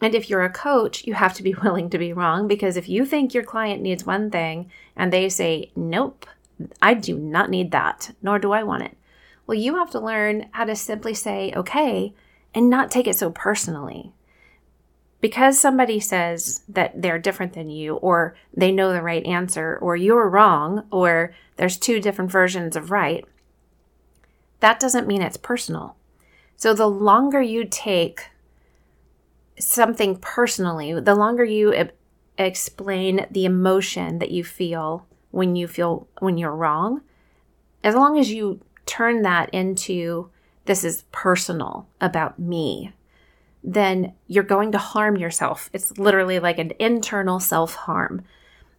And 0.00 0.14
if 0.14 0.30
you're 0.30 0.42
a 0.42 0.50
coach, 0.50 1.06
you 1.06 1.14
have 1.14 1.34
to 1.34 1.42
be 1.42 1.54
willing 1.62 1.90
to 1.90 1.98
be 1.98 2.12
wrong 2.12 2.48
because 2.48 2.76
if 2.76 2.88
you 2.88 3.04
think 3.04 3.34
your 3.34 3.44
client 3.44 3.82
needs 3.82 4.04
one 4.04 4.30
thing 4.30 4.70
and 4.96 5.12
they 5.12 5.28
say, 5.28 5.70
nope, 5.76 6.26
I 6.80 6.94
do 6.94 7.18
not 7.18 7.50
need 7.50 7.70
that, 7.70 8.14
nor 8.22 8.38
do 8.38 8.52
I 8.52 8.62
want 8.62 8.84
it, 8.84 8.96
well, 9.46 9.58
you 9.58 9.76
have 9.76 9.90
to 9.90 10.00
learn 10.00 10.48
how 10.52 10.64
to 10.64 10.76
simply 10.76 11.14
say, 11.14 11.52
okay, 11.56 12.14
and 12.54 12.70
not 12.70 12.90
take 12.90 13.06
it 13.06 13.16
so 13.16 13.30
personally. 13.30 14.12
Because 15.20 15.60
somebody 15.60 16.00
says 16.00 16.62
that 16.68 17.02
they're 17.02 17.18
different 17.18 17.52
than 17.52 17.68
you, 17.68 17.96
or 17.96 18.34
they 18.56 18.72
know 18.72 18.92
the 18.92 19.02
right 19.02 19.24
answer, 19.26 19.76
or 19.76 19.94
you're 19.96 20.28
wrong, 20.28 20.86
or 20.90 21.34
there's 21.56 21.76
two 21.76 22.00
different 22.00 22.30
versions 22.30 22.74
of 22.74 22.90
right, 22.90 23.26
that 24.60 24.80
doesn't 24.80 25.06
mean 25.06 25.20
it's 25.20 25.36
personal. 25.36 25.96
So 26.56 26.72
the 26.72 26.88
longer 26.88 27.42
you 27.42 27.64
take 27.64 28.30
something 29.60 30.16
personally, 30.16 30.98
the 30.98 31.14
longer 31.14 31.44
you 31.44 31.74
e- 31.74 31.90
explain 32.38 33.26
the 33.30 33.44
emotion 33.44 34.18
that 34.18 34.30
you 34.30 34.42
feel 34.42 35.06
when 35.30 35.54
you 35.54 35.68
feel 35.68 36.08
when 36.18 36.38
you're 36.38 36.54
wrong, 36.54 37.02
as 37.84 37.94
long 37.94 38.18
as 38.18 38.30
you 38.30 38.60
turn 38.86 39.22
that 39.22 39.48
into 39.50 40.30
this 40.64 40.84
is 40.84 41.04
personal 41.12 41.86
about 42.00 42.38
me, 42.38 42.92
then 43.62 44.14
you're 44.26 44.42
going 44.44 44.72
to 44.72 44.78
harm 44.78 45.16
yourself. 45.16 45.70
It's 45.72 45.98
literally 45.98 46.38
like 46.38 46.58
an 46.58 46.72
internal 46.78 47.40
self 47.40 47.74
harm. 47.74 48.24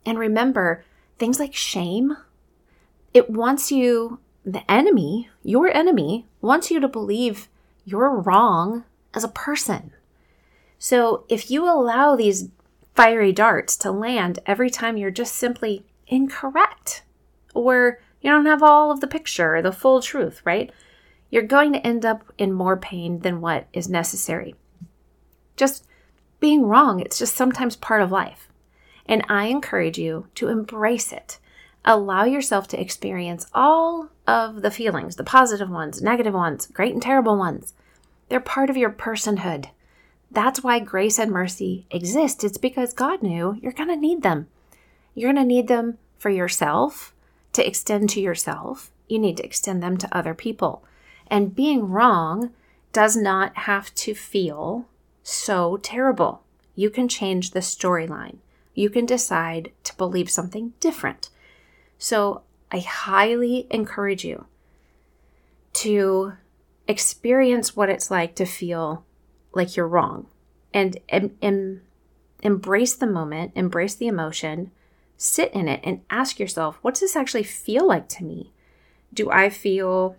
And 0.06 0.18
remember, 0.18 0.84
things 1.20 1.40
like 1.40 1.54
shame, 1.54 2.18
it 3.14 3.30
wants 3.30 3.72
you, 3.72 4.20
the 4.44 4.70
enemy, 4.72 5.30
your 5.44 5.68
enemy, 5.68 6.26
wants 6.42 6.72
you 6.72 6.80
to 6.80 6.88
believe 6.88 7.48
you're 7.86 8.20
wrong 8.20 8.84
as 9.14 9.24
a 9.24 9.30
person. 9.30 9.92
So 10.84 11.26
if 11.30 11.52
you 11.52 11.70
allow 11.70 12.16
these 12.16 12.50
fiery 12.96 13.32
darts 13.32 13.78
to 13.78 13.92
land 13.92 14.40
every 14.48 14.72
time 14.72 14.98
you're 14.98 15.12
just 15.12 15.36
simply 15.36 15.86
incorrect 16.08 17.04
or 17.54 18.00
you 18.20 18.32
don't 18.32 18.48
have 18.48 18.64
all 18.64 18.90
of 18.90 19.00
the 19.00 19.06
picture, 19.06 19.62
the 19.62 19.72
full 19.72 20.02
truth, 20.02 20.42
right? 20.44 20.72
You're 21.30 21.44
going 21.44 21.72
to 21.74 21.86
end 21.86 22.04
up 22.04 22.34
in 22.40 22.52
more 22.52 22.78
pain 22.78 23.20
than 23.20 23.42
what 23.42 23.68
is 23.74 23.90
necessary. 23.90 24.56
Just 25.56 25.86
being 26.40 26.64
wrong, 26.64 27.00
it's 27.00 27.20
just 27.20 27.36
sometimes 27.36 27.76
part 27.76 28.02
of 28.02 28.12
life. 28.12 28.50
And 29.06 29.24
I 29.30 29.46
encourage 29.46 30.00
you 30.00 30.30
to 30.34 30.48
embrace 30.48 31.14
it. 31.14 31.38
Allow 31.86 32.24
yourself 32.24 32.68
to 32.70 32.82
experience 32.82 33.46
all 33.54 34.10
of 34.26 34.64
the 34.64 34.72
feelings, 34.72 35.16
the 35.16 35.24
positive 35.24 35.70
ones, 35.70 36.02
negative 36.02 36.34
ones, 36.34 36.66
great 36.66 36.94
and 36.94 37.04
terrible 37.04 37.38
ones. 37.38 37.76
They're 38.30 38.40
part 38.40 38.72
of 38.72 38.78
your 38.78 38.90
personhood. 38.90 39.68
That's 40.32 40.64
why 40.64 40.80
grace 40.80 41.20
and 41.20 41.30
mercy 41.30 41.86
exist. 41.92 42.44
It's 42.44 42.58
because 42.58 42.94
God 42.94 43.22
knew 43.22 43.58
you're 43.62 43.74
going 43.74 43.90
to 43.90 43.98
need 43.98 44.24
them. 44.24 44.48
You're 45.14 45.34
going 45.34 45.44
to 45.44 45.48
need 45.48 45.68
them 45.68 45.98
for 46.18 46.30
yourself, 46.30 47.14
to 47.54 47.68
extend 47.68 48.10
to 48.12 48.22
yourself, 48.22 48.92
you 49.08 49.20
need 49.20 49.38
to 49.38 49.46
extend 49.46 49.84
them 49.84 49.98
to 49.98 50.18
other 50.18 50.34
people. 50.34 50.84
And 51.28 51.56
being 51.56 51.90
wrong 51.90 52.52
does 52.94 53.18
not 53.18 53.58
have 53.58 53.94
to 53.96 54.14
feel 54.14 54.86
so 55.24 55.78
terrible. 55.78 56.44
You 56.76 56.90
can 56.90 57.08
change 57.08 57.52
the 57.52 57.60
storyline. 57.60 58.38
You 58.74 58.90
can 58.90 59.06
decide 59.06 59.72
to 59.84 59.96
believe 59.98 60.30
something 60.30 60.74
different. 60.80 61.30
So 61.98 62.44
I 62.72 62.80
highly 62.80 63.68
encourage 63.70 64.24
you 64.24 64.46
to 65.74 66.34
experience 66.88 67.76
what 67.76 67.90
it's 67.90 68.10
like 68.10 68.36
to 68.36 68.46
feel 68.46 69.04
like 69.54 69.76
you're 69.76 69.88
wrong 69.88 70.28
and, 70.74 70.98
and, 71.10 71.36
and 71.42 71.82
embrace 72.42 72.96
the 72.96 73.08
moment, 73.08 73.52
embrace 73.56 73.96
the 73.96 74.08
emotion, 74.08 74.72
sit 75.18 75.52
in 75.54 75.68
it 75.68 75.82
and 75.84 76.02
ask 76.10 76.40
yourself, 76.40 76.80
what 76.82 76.96
does 76.96 77.02
this 77.02 77.16
actually 77.16 77.44
feel 77.44 77.88
like 77.88 78.08
to 78.10 78.24
me? 78.24 78.52
Do 79.14 79.30
I 79.30 79.50
feel 79.50 80.16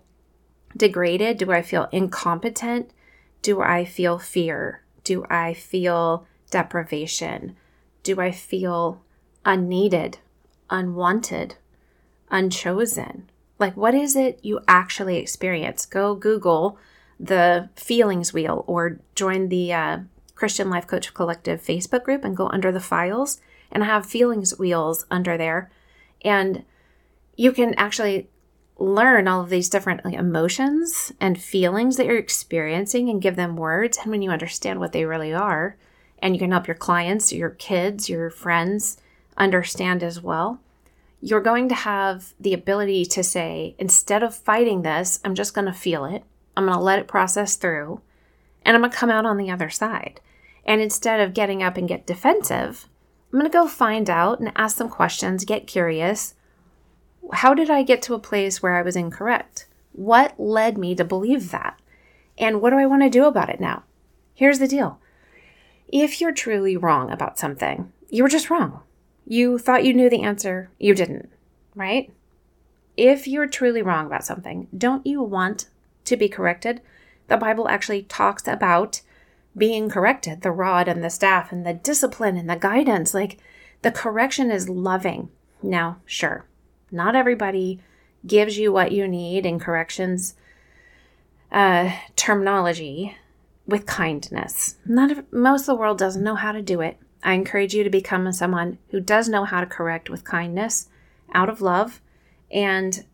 degraded? 0.75 1.37
Do 1.37 1.51
I 1.51 1.61
feel 1.61 1.89
incompetent? 1.91 2.91
Do 3.41 3.61
I 3.61 3.85
feel 3.85 4.19
fear? 4.19 4.83
Do 5.03 5.25
I 5.29 5.53
feel 5.53 6.25
deprivation? 6.49 7.55
Do 8.03 8.19
I 8.21 8.31
feel 8.31 9.01
unneeded, 9.45 10.19
unwanted, 10.69 11.55
unchosen? 12.29 13.29
Like, 13.59 13.75
what 13.75 13.93
is 13.93 14.15
it 14.15 14.39
you 14.43 14.59
actually 14.67 15.17
experience? 15.17 15.85
Go 15.85 16.15
Google 16.15 16.77
the 17.23 17.69
feelings 17.75 18.33
wheel 18.33 18.65
or 18.67 18.99
join 19.15 19.47
the 19.47 19.71
uh, 19.73 19.99
Christian 20.35 20.69
Life 20.69 20.87
Coach 20.87 21.13
Collective 21.13 21.61
Facebook 21.61 22.03
group 22.03 22.25
and 22.25 22.35
go 22.35 22.49
under 22.49 22.71
the 22.71 22.81
files 22.81 23.39
and 23.71 23.83
have 23.83 24.05
feelings 24.05 24.59
wheels 24.59 25.05
under 25.09 25.37
there. 25.37 25.71
And 26.23 26.63
you 27.35 27.51
can 27.53 27.73
actually 27.75 28.29
learn 28.77 29.27
all 29.27 29.41
of 29.41 29.49
these 29.49 29.69
different 29.69 30.03
like, 30.03 30.15
emotions 30.15 31.13
and 31.19 31.41
feelings 31.41 31.95
that 31.95 32.05
you're 32.05 32.17
experiencing 32.17 33.09
and 33.09 33.21
give 33.21 33.37
them 33.37 33.55
words. 33.55 33.99
And 34.01 34.11
when 34.11 34.21
you 34.21 34.29
understand 34.29 34.79
what 34.79 34.91
they 34.91 35.05
really 35.05 35.33
are, 35.33 35.77
and 36.19 36.35
you 36.35 36.39
can 36.39 36.51
help 36.51 36.67
your 36.67 36.75
clients, 36.75 37.31
your 37.31 37.51
kids, 37.51 38.09
your 38.09 38.29
friends 38.29 38.97
understand 39.37 40.03
as 40.03 40.21
well, 40.21 40.59
you're 41.21 41.41
going 41.41 41.69
to 41.69 41.75
have 41.75 42.33
the 42.39 42.53
ability 42.53 43.05
to 43.05 43.23
say, 43.23 43.75
instead 43.79 44.23
of 44.23 44.35
fighting 44.35 44.81
this, 44.81 45.19
I'm 45.23 45.35
just 45.35 45.53
going 45.53 45.67
to 45.67 45.73
feel 45.73 46.03
it. 46.05 46.23
I'm 46.55 46.65
going 46.65 46.77
to 46.77 46.83
let 46.83 46.99
it 46.99 47.07
process 47.07 47.55
through, 47.55 48.01
and 48.63 48.75
I'm 48.75 48.81
going 48.81 48.91
to 48.91 48.97
come 48.97 49.09
out 49.09 49.25
on 49.25 49.37
the 49.37 49.51
other 49.51 49.69
side. 49.69 50.21
And 50.65 50.81
instead 50.81 51.19
of 51.19 51.33
getting 51.33 51.61
up 51.61 51.77
and 51.77 51.87
get 51.87 52.05
defensive, 52.05 52.87
I'm 53.31 53.39
going 53.39 53.51
to 53.51 53.57
go 53.57 53.67
find 53.67 54.09
out 54.09 54.39
and 54.39 54.51
ask 54.55 54.77
some 54.77 54.89
questions, 54.89 55.45
get 55.45 55.67
curious. 55.67 56.35
How 57.33 57.53
did 57.53 57.69
I 57.69 57.83
get 57.83 58.01
to 58.03 58.13
a 58.13 58.19
place 58.19 58.61
where 58.61 58.75
I 58.75 58.81
was 58.81 58.95
incorrect? 58.95 59.67
What 59.91 60.39
led 60.39 60.77
me 60.77 60.95
to 60.95 61.03
believe 61.03 61.51
that? 61.51 61.79
And 62.37 62.61
what 62.61 62.71
do 62.71 62.77
I 62.77 62.85
want 62.85 63.03
to 63.03 63.09
do 63.09 63.25
about 63.25 63.49
it 63.49 63.59
now? 63.59 63.83
Here's 64.33 64.59
the 64.59 64.67
deal 64.67 64.99
if 65.91 66.19
you're 66.19 66.33
truly 66.33 66.75
wrong 66.75 67.11
about 67.11 67.37
something, 67.37 67.91
you 68.09 68.23
were 68.23 68.29
just 68.29 68.49
wrong. 68.49 68.81
You 69.27 69.57
thought 69.57 69.85
you 69.85 69.93
knew 69.93 70.09
the 70.09 70.23
answer, 70.23 70.69
you 70.79 70.95
didn't, 70.95 71.29
right? 71.75 72.11
If 72.97 73.27
you're 73.27 73.47
truly 73.47 73.81
wrong 73.81 74.07
about 74.07 74.25
something, 74.25 74.67
don't 74.75 75.05
you 75.05 75.21
want 75.21 75.69
to 76.05 76.17
be 76.17 76.29
corrected? 76.29 76.81
The 77.27 77.37
Bible 77.37 77.67
actually 77.67 78.03
talks 78.03 78.47
about 78.47 79.01
being 79.55 79.89
corrected, 79.89 80.41
the 80.41 80.51
rod 80.51 80.87
and 80.87 81.03
the 81.03 81.09
staff 81.09 81.51
and 81.51 81.65
the 81.65 81.73
discipline 81.73 82.37
and 82.37 82.49
the 82.49 82.55
guidance. 82.55 83.13
Like 83.13 83.39
the 83.81 83.91
correction 83.91 84.51
is 84.51 84.69
loving. 84.69 85.29
Now, 85.61 85.99
sure, 86.05 86.45
not 86.91 87.15
everybody 87.15 87.79
gives 88.25 88.57
you 88.57 88.71
what 88.71 88.91
you 88.91 89.07
need 89.07 89.45
in 89.45 89.59
corrections 89.59 90.35
uh, 91.51 91.91
terminology 92.15 93.15
with 93.65 93.85
kindness. 93.85 94.75
Not 94.85 95.11
of, 95.11 95.31
most 95.31 95.61
of 95.61 95.67
the 95.67 95.75
world 95.75 95.97
doesn't 95.97 96.23
know 96.23 96.35
how 96.35 96.51
to 96.51 96.61
do 96.61 96.81
it. 96.81 96.97
I 97.23 97.33
encourage 97.33 97.73
you 97.73 97.83
to 97.83 97.89
become 97.89 98.29
someone 98.33 98.79
who 98.89 98.99
does 98.99 99.29
know 99.29 99.45
how 99.45 99.61
to 99.61 99.65
correct 99.65 100.09
with 100.09 100.25
kindness, 100.25 100.89
out 101.33 101.47
of 101.47 101.61
love, 101.61 102.01
and 102.51 103.05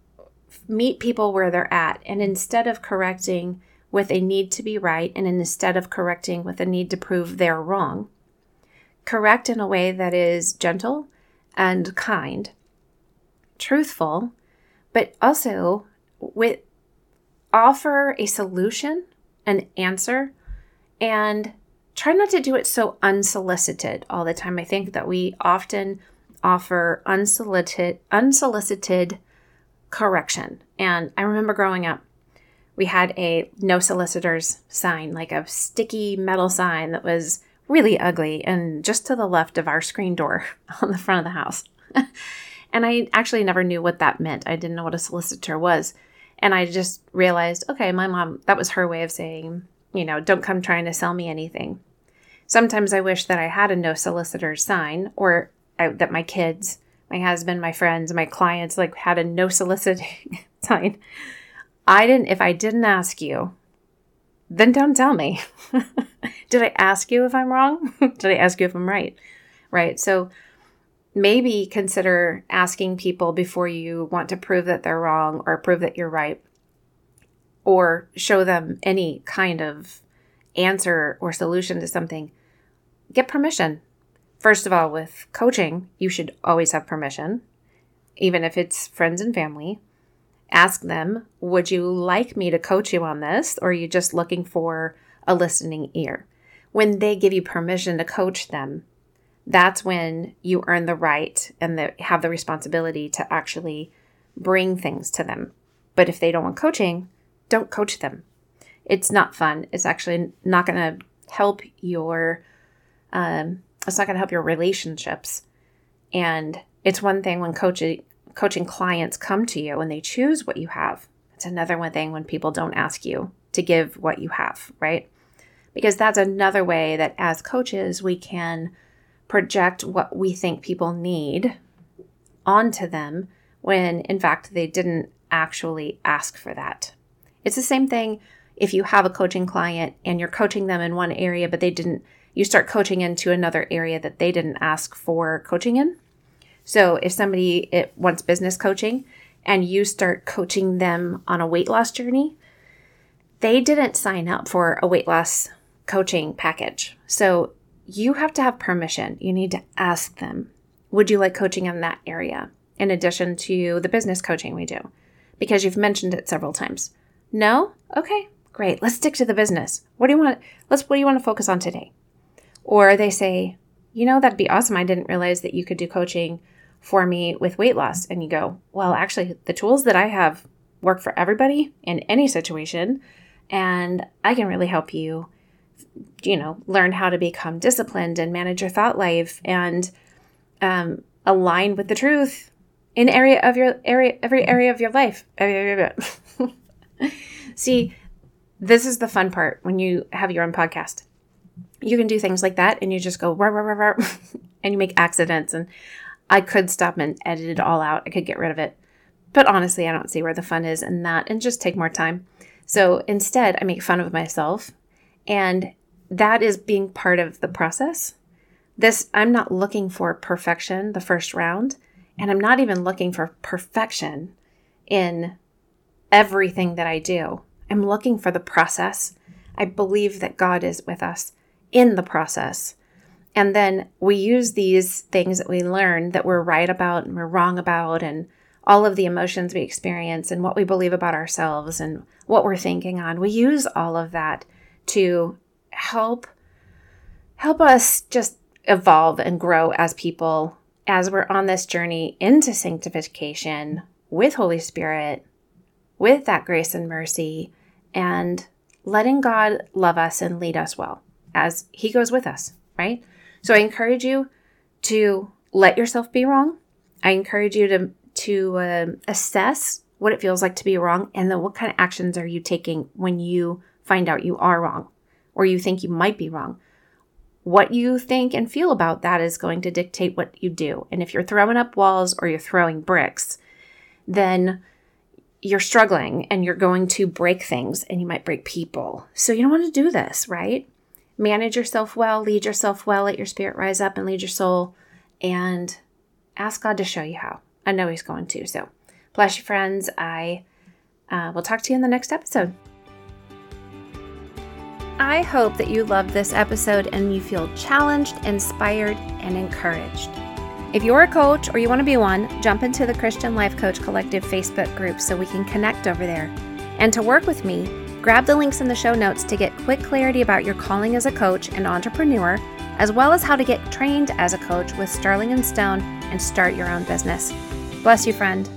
meet 0.67 0.99
people 0.99 1.33
where 1.33 1.51
they're 1.51 1.73
at. 1.73 2.01
And 2.05 2.21
instead 2.21 2.67
of 2.67 2.81
correcting 2.81 3.61
with 3.91 4.11
a 4.11 4.21
need 4.21 4.51
to 4.53 4.63
be 4.63 4.77
right, 4.77 5.11
and 5.15 5.27
instead 5.27 5.75
of 5.75 5.89
correcting 5.89 6.43
with 6.43 6.59
a 6.59 6.65
need 6.65 6.89
to 6.91 6.97
prove 6.97 7.37
they're 7.37 7.61
wrong, 7.61 8.09
correct 9.05 9.49
in 9.49 9.59
a 9.59 9.67
way 9.67 9.91
that 9.91 10.13
is 10.13 10.53
gentle 10.53 11.07
and 11.55 11.95
kind, 11.95 12.51
truthful, 13.57 14.31
but 14.93 15.15
also 15.21 15.85
with 16.19 16.59
offer 17.51 18.15
a 18.19 18.25
solution, 18.25 19.05
an 19.45 19.67
answer, 19.75 20.33
and 21.01 21.53
try 21.95 22.13
not 22.13 22.29
to 22.29 22.39
do 22.39 22.55
it 22.55 22.67
so 22.67 22.97
unsolicited 23.01 24.05
all 24.09 24.23
the 24.23 24.33
time. 24.33 24.59
I 24.59 24.63
think 24.63 24.93
that 24.93 25.07
we 25.07 25.35
often 25.41 25.99
offer 26.43 27.01
unsolicited 27.05 27.99
unsolicited 28.11 29.17
correction. 29.89 30.61
And 30.77 31.11
I 31.17 31.23
remember 31.23 31.53
growing 31.53 31.85
up, 31.85 32.01
we 32.75 32.85
had 32.85 33.13
a 33.17 33.49
no 33.59 33.79
solicitors 33.79 34.59
sign, 34.69 35.13
like 35.13 35.31
a 35.31 35.45
sticky 35.47 36.15
metal 36.15 36.49
sign 36.49 36.91
that 36.91 37.03
was 37.03 37.41
really 37.67 37.99
ugly 37.99 38.43
and 38.45 38.83
just 38.83 39.05
to 39.05 39.15
the 39.15 39.27
left 39.27 39.57
of 39.57 39.67
our 39.67 39.81
screen 39.81 40.15
door 40.15 40.45
on 40.81 40.91
the 40.91 40.97
front 40.97 41.19
of 41.19 41.25
the 41.25 41.39
house. 41.39 41.63
and 42.73 42.85
I 42.85 43.07
actually 43.13 43.43
never 43.43 43.63
knew 43.63 43.81
what 43.81 43.99
that 43.99 44.19
meant. 44.19 44.47
I 44.47 44.55
didn't 44.55 44.75
know 44.75 44.83
what 44.83 44.95
a 44.95 44.99
solicitor 44.99 45.57
was. 45.57 45.93
And 46.39 46.55
I 46.55 46.65
just 46.65 47.01
realized, 47.11 47.65
okay, 47.69 47.91
my 47.91 48.07
mom, 48.07 48.41
that 48.45 48.57
was 48.57 48.71
her 48.71 48.87
way 48.87 49.03
of 49.03 49.11
saying, 49.11 49.63
you 49.93 50.05
know, 50.05 50.19
don't 50.19 50.43
come 50.43 50.61
trying 50.61 50.85
to 50.85 50.93
sell 50.93 51.13
me 51.13 51.27
anything. 51.27 51.81
Sometimes 52.47 52.93
I 52.93 53.01
wish 53.01 53.25
that 53.25 53.39
I 53.39 53.47
had 53.47 53.71
a 53.71 53.75
no 53.75 53.93
solicitors 53.93 54.63
sign 54.63 55.11
or 55.15 55.51
I, 55.77 55.89
that 55.89 56.11
my 56.11 56.23
kids, 56.23 56.79
my 57.09 57.19
husband, 57.19 57.61
my 57.61 57.71
friends, 57.71 58.13
my 58.13 58.25
clients 58.25 58.77
like 58.77 58.95
had 58.95 59.17
a 59.17 59.23
no 59.23 59.49
soliciting 59.49 60.45
sign. 60.61 60.97
I 61.87 62.05
didn't, 62.05 62.27
if 62.27 62.41
I 62.41 62.53
didn't 62.53 62.85
ask 62.85 63.21
you, 63.21 63.53
then 64.49 64.71
don't 64.71 64.95
tell 64.95 65.13
me. 65.13 65.41
Did 66.49 66.63
I 66.63 66.71
ask 66.77 67.11
you 67.11 67.25
if 67.25 67.35
I'm 67.35 67.51
wrong? 67.51 67.93
Did 67.99 68.25
I 68.25 68.35
ask 68.35 68.59
you 68.59 68.65
if 68.65 68.75
I'm 68.75 68.87
right? 68.87 69.17
Right. 69.71 69.99
So 69.99 70.29
maybe 71.13 71.65
consider 71.65 72.43
asking 72.49 72.97
people 72.97 73.33
before 73.33 73.67
you 73.67 74.05
want 74.11 74.29
to 74.29 74.37
prove 74.37 74.65
that 74.65 74.83
they're 74.83 74.99
wrong 74.99 75.43
or 75.45 75.57
prove 75.57 75.79
that 75.81 75.97
you're 75.97 76.09
right 76.09 76.41
or 77.63 78.09
show 78.15 78.43
them 78.43 78.79
any 78.83 79.21
kind 79.25 79.61
of 79.61 80.01
answer 80.55 81.17
or 81.21 81.31
solution 81.31 81.79
to 81.79 81.87
something. 81.87 82.31
Get 83.13 83.27
permission. 83.27 83.81
First 84.39 84.65
of 84.65 84.73
all, 84.73 84.89
with 84.89 85.27
coaching, 85.33 85.89
you 85.97 86.09
should 86.09 86.33
always 86.43 86.71
have 86.71 86.87
permission, 86.87 87.41
even 88.17 88.43
if 88.43 88.57
it's 88.57 88.87
friends 88.87 89.21
and 89.21 89.33
family 89.35 89.79
ask 90.51 90.81
them, 90.81 91.25
Would 91.39 91.71
you 91.71 91.89
like 91.91 92.35
me 92.35 92.49
to 92.49 92.59
coach 92.59 92.93
you 92.93 93.03
on 93.03 93.19
this? 93.19 93.57
Or 93.61 93.69
are 93.69 93.73
you 93.73 93.87
just 93.87 94.13
looking 94.13 94.43
for 94.43 94.95
a 95.27 95.35
listening 95.35 95.91
ear? 95.93 96.25
When 96.71 96.99
they 96.99 97.15
give 97.15 97.33
you 97.33 97.41
permission 97.41 97.97
to 97.97 98.05
coach 98.05 98.49
them, 98.49 98.85
that's 99.45 99.83
when 99.83 100.35
you 100.41 100.63
earn 100.67 100.85
the 100.85 100.95
right 100.95 101.51
and 101.59 101.77
the, 101.77 101.93
have 101.99 102.21
the 102.21 102.29
responsibility 102.29 103.09
to 103.09 103.33
actually 103.33 103.91
bring 104.37 104.77
things 104.77 105.09
to 105.11 105.23
them. 105.23 105.51
But 105.95 106.09
if 106.09 106.19
they 106.19 106.31
don't 106.31 106.43
want 106.43 106.57
coaching, 106.57 107.09
don't 107.49 107.71
coach 107.71 107.99
them. 107.99 108.23
It's 108.85 109.11
not 109.11 109.35
fun. 109.35 109.65
It's 109.71 109.85
actually 109.85 110.31
not 110.43 110.65
going 110.65 110.99
to 110.99 111.05
help 111.33 111.61
your. 111.81 112.43
Um, 113.11 113.63
it's 113.87 113.97
not 113.97 114.07
going 114.07 114.15
to 114.15 114.19
help 114.19 114.31
your 114.31 114.41
relationships. 114.41 115.43
And 116.13 116.59
it's 116.83 117.01
one 117.01 117.21
thing 117.21 117.39
when 117.39 117.53
coaching 117.53 118.03
coaching 118.35 118.65
clients 118.65 119.17
come 119.17 119.45
to 119.45 119.59
you 119.59 119.81
and 119.81 119.91
they 119.91 119.99
choose 119.99 120.45
what 120.45 120.57
you 120.57 120.67
have. 120.67 121.07
It's 121.35 121.45
another 121.45 121.77
one 121.77 121.91
thing 121.91 122.11
when 122.11 122.23
people 122.23 122.51
don't 122.51 122.73
ask 122.73 123.03
you 123.05 123.31
to 123.51 123.61
give 123.61 123.97
what 123.97 124.19
you 124.19 124.29
have, 124.29 124.71
right? 124.79 125.09
Because 125.73 125.97
that's 125.97 126.17
another 126.17 126.63
way 126.63 126.95
that 126.95 127.15
as 127.17 127.41
coaches, 127.41 128.01
we 128.01 128.15
can 128.15 128.71
project 129.27 129.83
what 129.83 130.15
we 130.15 130.33
think 130.33 130.61
people 130.61 130.93
need 130.93 131.57
onto 132.45 132.87
them 132.87 133.27
when 133.61 134.01
in 134.01 134.19
fact 134.19 134.53
they 134.53 134.67
didn't 134.67 135.09
actually 135.31 135.99
ask 136.05 136.37
for 136.37 136.53
that. 136.53 136.93
It's 137.43 137.55
the 137.55 137.61
same 137.61 137.87
thing 137.87 138.19
if 138.55 138.73
you 138.73 138.83
have 138.83 139.05
a 139.05 139.09
coaching 139.09 139.45
client 139.45 139.95
and 140.03 140.19
you're 140.19 140.29
coaching 140.29 140.67
them 140.67 140.81
in 140.81 140.95
one 140.95 141.11
area, 141.11 141.47
but 141.47 141.59
they 141.59 141.71
didn't, 141.71 142.03
you 142.33 142.45
start 142.45 142.67
coaching 142.67 143.01
into 143.01 143.31
another 143.31 143.67
area 143.69 143.99
that 143.99 144.19
they 144.19 144.31
didn't 144.31 144.57
ask 144.61 144.95
for 144.95 145.39
coaching 145.39 145.77
in. 145.77 145.97
So 146.63 146.97
if 146.97 147.11
somebody 147.11 147.69
it 147.71 147.93
wants 147.95 148.21
business 148.21 148.57
coaching 148.57 149.05
and 149.45 149.65
you 149.65 149.85
start 149.85 150.25
coaching 150.25 150.77
them 150.77 151.23
on 151.27 151.41
a 151.41 151.47
weight 151.47 151.67
loss 151.67 151.91
journey, 151.91 152.35
they 153.39 153.61
didn't 153.61 153.95
sign 153.95 154.27
up 154.27 154.47
for 154.47 154.79
a 154.81 154.87
weight 154.87 155.07
loss 155.07 155.49
coaching 155.85 156.33
package. 156.33 156.97
So 157.07 157.53
you 157.87 158.13
have 158.13 158.33
to 158.33 158.43
have 158.43 158.59
permission. 158.59 159.17
You 159.19 159.33
need 159.33 159.51
to 159.51 159.63
ask 159.77 160.19
them, 160.19 160.51
would 160.91 161.09
you 161.09 161.17
like 161.17 161.33
coaching 161.33 161.65
in 161.65 161.81
that 161.81 161.99
area? 162.05 162.51
In 162.77 162.91
addition 162.91 163.35
to 163.37 163.79
the 163.79 163.89
business 163.89 164.21
coaching 164.21 164.55
we 164.55 164.65
do, 164.65 164.91
because 165.37 165.65
you've 165.65 165.75
mentioned 165.75 166.13
it 166.13 166.29
several 166.29 166.53
times. 166.53 166.91
No? 167.31 167.73
Okay, 167.97 168.29
great. 168.53 168.81
Let's 168.81 168.95
stick 168.95 169.15
to 169.15 169.25
the 169.25 169.33
business. 169.33 169.83
What 169.97 170.07
do 170.07 170.13
you 170.13 170.19
want? 170.19 170.39
Let's, 170.69 170.87
what 170.87 170.95
do 170.95 170.99
you 170.99 171.05
want 171.05 171.17
to 171.17 171.23
focus 171.23 171.49
on 171.49 171.59
today? 171.59 171.91
Or 172.69 172.95
they 172.95 173.09
say, 173.09 173.57
you 173.93 174.05
know, 174.05 174.19
that'd 174.19 174.37
be 174.37 174.47
awesome. 174.47 174.77
I 174.77 174.83
didn't 174.83 175.09
realize 175.09 175.41
that 175.41 175.55
you 175.55 175.65
could 175.65 175.77
do 175.77 175.87
coaching 175.87 176.39
for 176.79 177.07
me 177.07 177.35
with 177.35 177.57
weight 177.57 177.75
loss. 177.75 178.05
And 178.05 178.21
you 178.21 178.29
go, 178.29 178.61
well, 178.71 178.93
actually, 178.93 179.35
the 179.45 179.53
tools 179.53 179.85
that 179.85 179.95
I 179.95 180.05
have 180.05 180.45
work 180.79 181.01
for 181.01 181.17
everybody 181.17 181.73
in 181.81 181.97
any 182.01 182.27
situation. 182.27 183.01
And 183.49 184.05
I 184.23 184.35
can 184.35 184.45
really 184.45 184.67
help 184.67 184.93
you, 184.93 185.29
you 186.21 186.37
know, 186.37 186.61
learn 186.67 186.91
how 186.91 187.09
to 187.09 187.17
become 187.17 187.57
disciplined 187.57 188.19
and 188.19 188.31
manage 188.31 188.61
your 188.61 188.69
thought 188.69 188.99
life 188.99 189.41
and 189.43 189.89
um, 190.61 191.03
align 191.25 191.75
with 191.75 191.87
the 191.87 191.95
truth 191.95 192.51
in 192.95 193.09
area 193.09 193.39
of 193.41 193.57
your 193.57 193.81
area, 193.83 194.19
every 194.21 194.47
area 194.47 194.69
of 194.69 194.79
your 194.79 194.91
life. 194.91 195.25
See, 197.55 197.95
this 198.59 198.85
is 198.85 198.99
the 198.99 199.07
fun 199.07 199.31
part 199.31 199.59
when 199.63 199.79
you 199.79 200.05
have 200.13 200.29
your 200.29 200.43
own 200.43 200.53
podcast. 200.53 201.05
You 201.81 201.97
can 201.97 202.07
do 202.07 202.19
things 202.19 202.43
like 202.43 202.55
that 202.57 202.79
and 202.81 202.91
you 202.91 202.99
just 202.99 203.19
go, 203.19 203.31
rah, 203.31 203.47
rah, 203.47 203.61
rah, 203.61 203.93
rah, 203.97 204.07
and 204.63 204.73
you 204.73 204.77
make 204.77 204.93
accidents. 204.97 205.53
And 205.53 205.67
I 206.29 206.41
could 206.41 206.69
stop 206.69 206.97
and 206.97 207.17
edit 207.25 207.49
it 207.49 207.59
all 207.59 207.81
out. 207.81 208.03
I 208.05 208.09
could 208.09 208.25
get 208.25 208.37
rid 208.37 208.51
of 208.51 208.59
it. 208.59 208.77
But 209.33 209.47
honestly, 209.47 209.87
I 209.87 209.91
don't 209.91 210.09
see 210.09 210.21
where 210.21 210.33
the 210.33 210.41
fun 210.41 210.65
is 210.65 210.83
in 210.83 211.03
that 211.03 211.29
and 211.29 211.41
just 211.41 211.61
take 211.61 211.75
more 211.75 211.89
time. 211.89 212.25
So 212.65 213.03
instead, 213.07 213.57
I 213.61 213.65
make 213.65 213.81
fun 213.81 213.99
of 213.99 214.13
myself. 214.13 214.71
And 215.27 215.73
that 216.09 216.41
is 216.41 216.57
being 216.57 216.89
part 216.89 217.19
of 217.19 217.39
the 217.39 217.47
process. 217.47 218.15
This, 218.77 219.09
I'm 219.13 219.31
not 219.31 219.51
looking 219.51 219.89
for 219.89 220.13
perfection 220.13 220.93
the 220.93 221.01
first 221.01 221.33
round. 221.33 221.77
And 222.17 222.29
I'm 222.29 222.39
not 222.39 222.59
even 222.59 222.83
looking 222.83 223.13
for 223.13 223.35
perfection 223.41 224.33
in 224.87 225.37
everything 226.11 226.75
that 226.75 226.87
I 226.87 226.99
do. 226.99 227.41
I'm 227.69 227.85
looking 227.85 228.17
for 228.17 228.31
the 228.31 228.39
process. 228.39 229.15
I 229.55 229.65
believe 229.65 230.19
that 230.19 230.37
God 230.37 230.63
is 230.63 230.83
with 230.85 231.03
us 231.03 231.33
in 231.71 231.95
the 231.95 232.03
process. 232.03 232.75
And 233.35 233.55
then 233.55 233.89
we 233.99 234.15
use 234.15 234.53
these 234.53 235.01
things 235.01 235.37
that 235.37 235.49
we 235.49 235.63
learn 235.63 236.11
that 236.11 236.25
we're 236.25 236.41
right 236.41 236.69
about 236.69 237.05
and 237.05 237.15
we're 237.15 237.27
wrong 237.27 237.59
about, 237.59 238.03
and 238.03 238.27
all 238.65 238.85
of 238.85 238.95
the 238.95 239.05
emotions 239.05 239.53
we 239.53 239.61
experience 239.61 240.31
and 240.31 240.43
what 240.43 240.55
we 240.55 240.63
believe 240.63 240.93
about 240.93 241.15
ourselves 241.15 241.79
and 241.79 242.03
what 242.27 242.43
we're 242.43 242.57
thinking 242.57 242.99
on. 242.99 243.19
We 243.19 243.29
use 243.29 243.65
all 243.75 243.95
of 243.97 244.11
that 244.11 244.45
to 244.87 245.37
help 245.71 246.27
help 247.37 247.61
us 247.61 248.01
just 248.01 248.37
evolve 248.65 249.19
and 249.19 249.39
grow 249.39 249.71
as 249.71 249.93
people 249.93 250.57
as 250.85 251.09
we're 251.09 251.25
on 251.29 251.45
this 251.45 251.65
journey 251.65 252.17
into 252.19 252.53
sanctification 252.53 253.81
with 254.09 254.35
Holy 254.35 254.59
Spirit, 254.59 255.25
with 255.97 256.25
that 256.25 256.43
grace 256.43 256.75
and 256.75 256.89
mercy, 256.89 257.53
and 257.93 258.47
letting 258.83 259.21
God 259.21 259.63
love 259.73 259.97
us 259.97 260.21
and 260.21 260.39
lead 260.39 260.57
us 260.57 260.77
well 260.77 261.01
as 261.33 261.65
He 261.71 261.91
goes 261.91 262.11
with 262.11 262.27
us, 262.27 262.53
right? 262.77 263.03
So 263.41 263.53
I 263.53 263.59
encourage 263.59 264.03
you 264.03 264.29
to 264.83 265.31
let 265.51 265.77
yourself 265.77 266.11
be 266.11 266.25
wrong. 266.25 266.57
I 267.03 267.11
encourage 267.11 267.55
you 267.55 267.67
to 267.67 267.91
to 268.15 268.57
uh, 268.57 268.85
assess 269.07 269.83
what 269.97 270.13
it 270.13 270.21
feels 270.21 270.41
like 270.41 270.55
to 270.57 270.63
be 270.63 270.77
wrong, 270.77 271.09
and 271.13 271.29
then 271.29 271.41
what 271.41 271.55
kind 271.55 271.71
of 271.71 271.75
actions 271.77 272.17
are 272.17 272.27
you 272.27 272.39
taking 272.39 272.89
when 272.93 273.19
you 273.19 273.61
find 273.83 274.07
out 274.07 274.25
you 274.25 274.37
are 274.37 274.61
wrong 274.61 274.87
or 275.33 275.45
you 275.45 275.57
think 275.57 275.83
you 275.83 275.89
might 275.89 276.17
be 276.17 276.29
wrong. 276.29 276.59
What 277.43 277.73
you 277.73 277.97
think 277.97 278.33
and 278.33 278.51
feel 278.51 278.71
about 278.71 279.01
that 279.01 279.21
is 279.21 279.37
going 279.37 279.61
to 279.61 279.71
dictate 279.71 280.15
what 280.15 280.41
you 280.43 280.49
do. 280.49 280.85
And 280.91 281.01
if 281.01 281.13
you're 281.13 281.23
throwing 281.23 281.57
up 281.57 281.75
walls 281.75 282.13
or 282.19 282.27
you're 282.27 282.39
throwing 282.39 282.81
bricks, 282.81 283.37
then 284.07 284.61
you're 285.41 285.59
struggling 285.59 286.27
and 286.27 286.43
you're 286.43 286.55
going 286.55 286.87
to 286.87 287.07
break 287.07 287.41
things 287.41 287.83
and 287.83 288.01
you 288.01 288.05
might 288.05 288.25
break 288.25 288.43
people. 288.43 289.07
So 289.13 289.31
you 289.31 289.41
don't 289.41 289.51
want 289.51 289.73
to 289.73 289.81
do 289.81 289.89
this, 289.89 290.27
right? 290.27 290.69
Manage 291.19 291.57
yourself 291.57 291.97
well, 291.97 292.21
lead 292.21 292.45
yourself 292.45 292.87
well, 292.87 293.03
let 293.03 293.17
your 293.17 293.25
spirit 293.25 293.57
rise 293.57 293.81
up 293.81 293.97
and 293.97 294.07
lead 294.07 294.21
your 294.21 294.29
soul, 294.29 294.73
and 295.19 295.77
ask 296.37 296.63
God 296.63 296.77
to 296.77 296.85
show 296.85 297.03
you 297.03 297.17
how. 297.17 297.41
I 297.65 297.73
know 297.73 297.89
He's 297.89 298.01
going 298.01 298.25
to. 298.27 298.47
So, 298.47 298.69
bless 299.13 299.37
you, 299.37 299.43
friends. 299.43 299.89
I 299.97 300.45
uh, 301.11 301.33
will 301.35 301.41
talk 301.41 301.61
to 301.63 301.73
you 301.73 301.75
in 301.75 301.81
the 301.81 301.89
next 301.89 302.13
episode. 302.13 302.53
I 304.97 305.21
hope 305.21 305.57
that 305.57 305.69
you 305.69 305.83
loved 305.83 306.11
this 306.11 306.31
episode 306.31 306.87
and 306.93 307.13
you 307.13 307.19
feel 307.19 307.53
challenged, 307.53 308.15
inspired, 308.23 308.95
and 309.19 309.35
encouraged. 309.35 310.09
If 310.71 310.83
you're 310.83 311.01
a 311.01 311.07
coach 311.11 311.53
or 311.53 311.59
you 311.59 311.67
want 311.67 311.79
to 311.79 311.85
be 311.85 311.97
one, 311.97 312.41
jump 312.41 312.63
into 312.63 312.85
the 312.85 312.93
Christian 312.93 313.35
Life 313.35 313.57
Coach 313.57 313.81
Collective 313.81 314.23
Facebook 314.23 314.73
group 314.77 315.01
so 315.01 315.17
we 315.17 315.25
can 315.25 315.43
connect 315.43 315.85
over 315.85 316.05
there. 316.05 316.33
And 316.77 316.93
to 316.93 317.01
work 317.01 317.27
with 317.27 317.43
me, 317.43 317.88
grab 318.09 318.25
the 318.25 318.35
links 318.35 318.59
in 318.59 318.67
the 318.67 318.73
show 318.73 318.95
notes 318.95 319.23
to 319.23 319.37
get 319.37 319.55
quick 319.57 319.83
clarity 319.83 320.21
about 320.21 320.43
your 320.43 320.55
calling 320.55 320.95
as 320.95 321.05
a 321.05 321.11
coach 321.11 321.47
and 321.49 321.67
entrepreneur, 321.67 322.39
as 322.79 322.91
well 322.91 323.13
as 323.13 323.21
how 323.21 323.35
to 323.35 323.43
get 323.43 323.71
trained 323.71 324.09
as 324.17 324.33
a 324.33 324.37
coach 324.39 324.73
with 324.77 324.89
Starling 324.89 325.31
and 325.31 325.45
Stone 325.45 325.79
and 326.05 326.19
start 326.19 326.55
your 326.55 326.67
own 326.67 326.83
business. 326.85 327.31
Bless 327.83 328.07
you, 328.07 328.13
friend. 328.13 328.49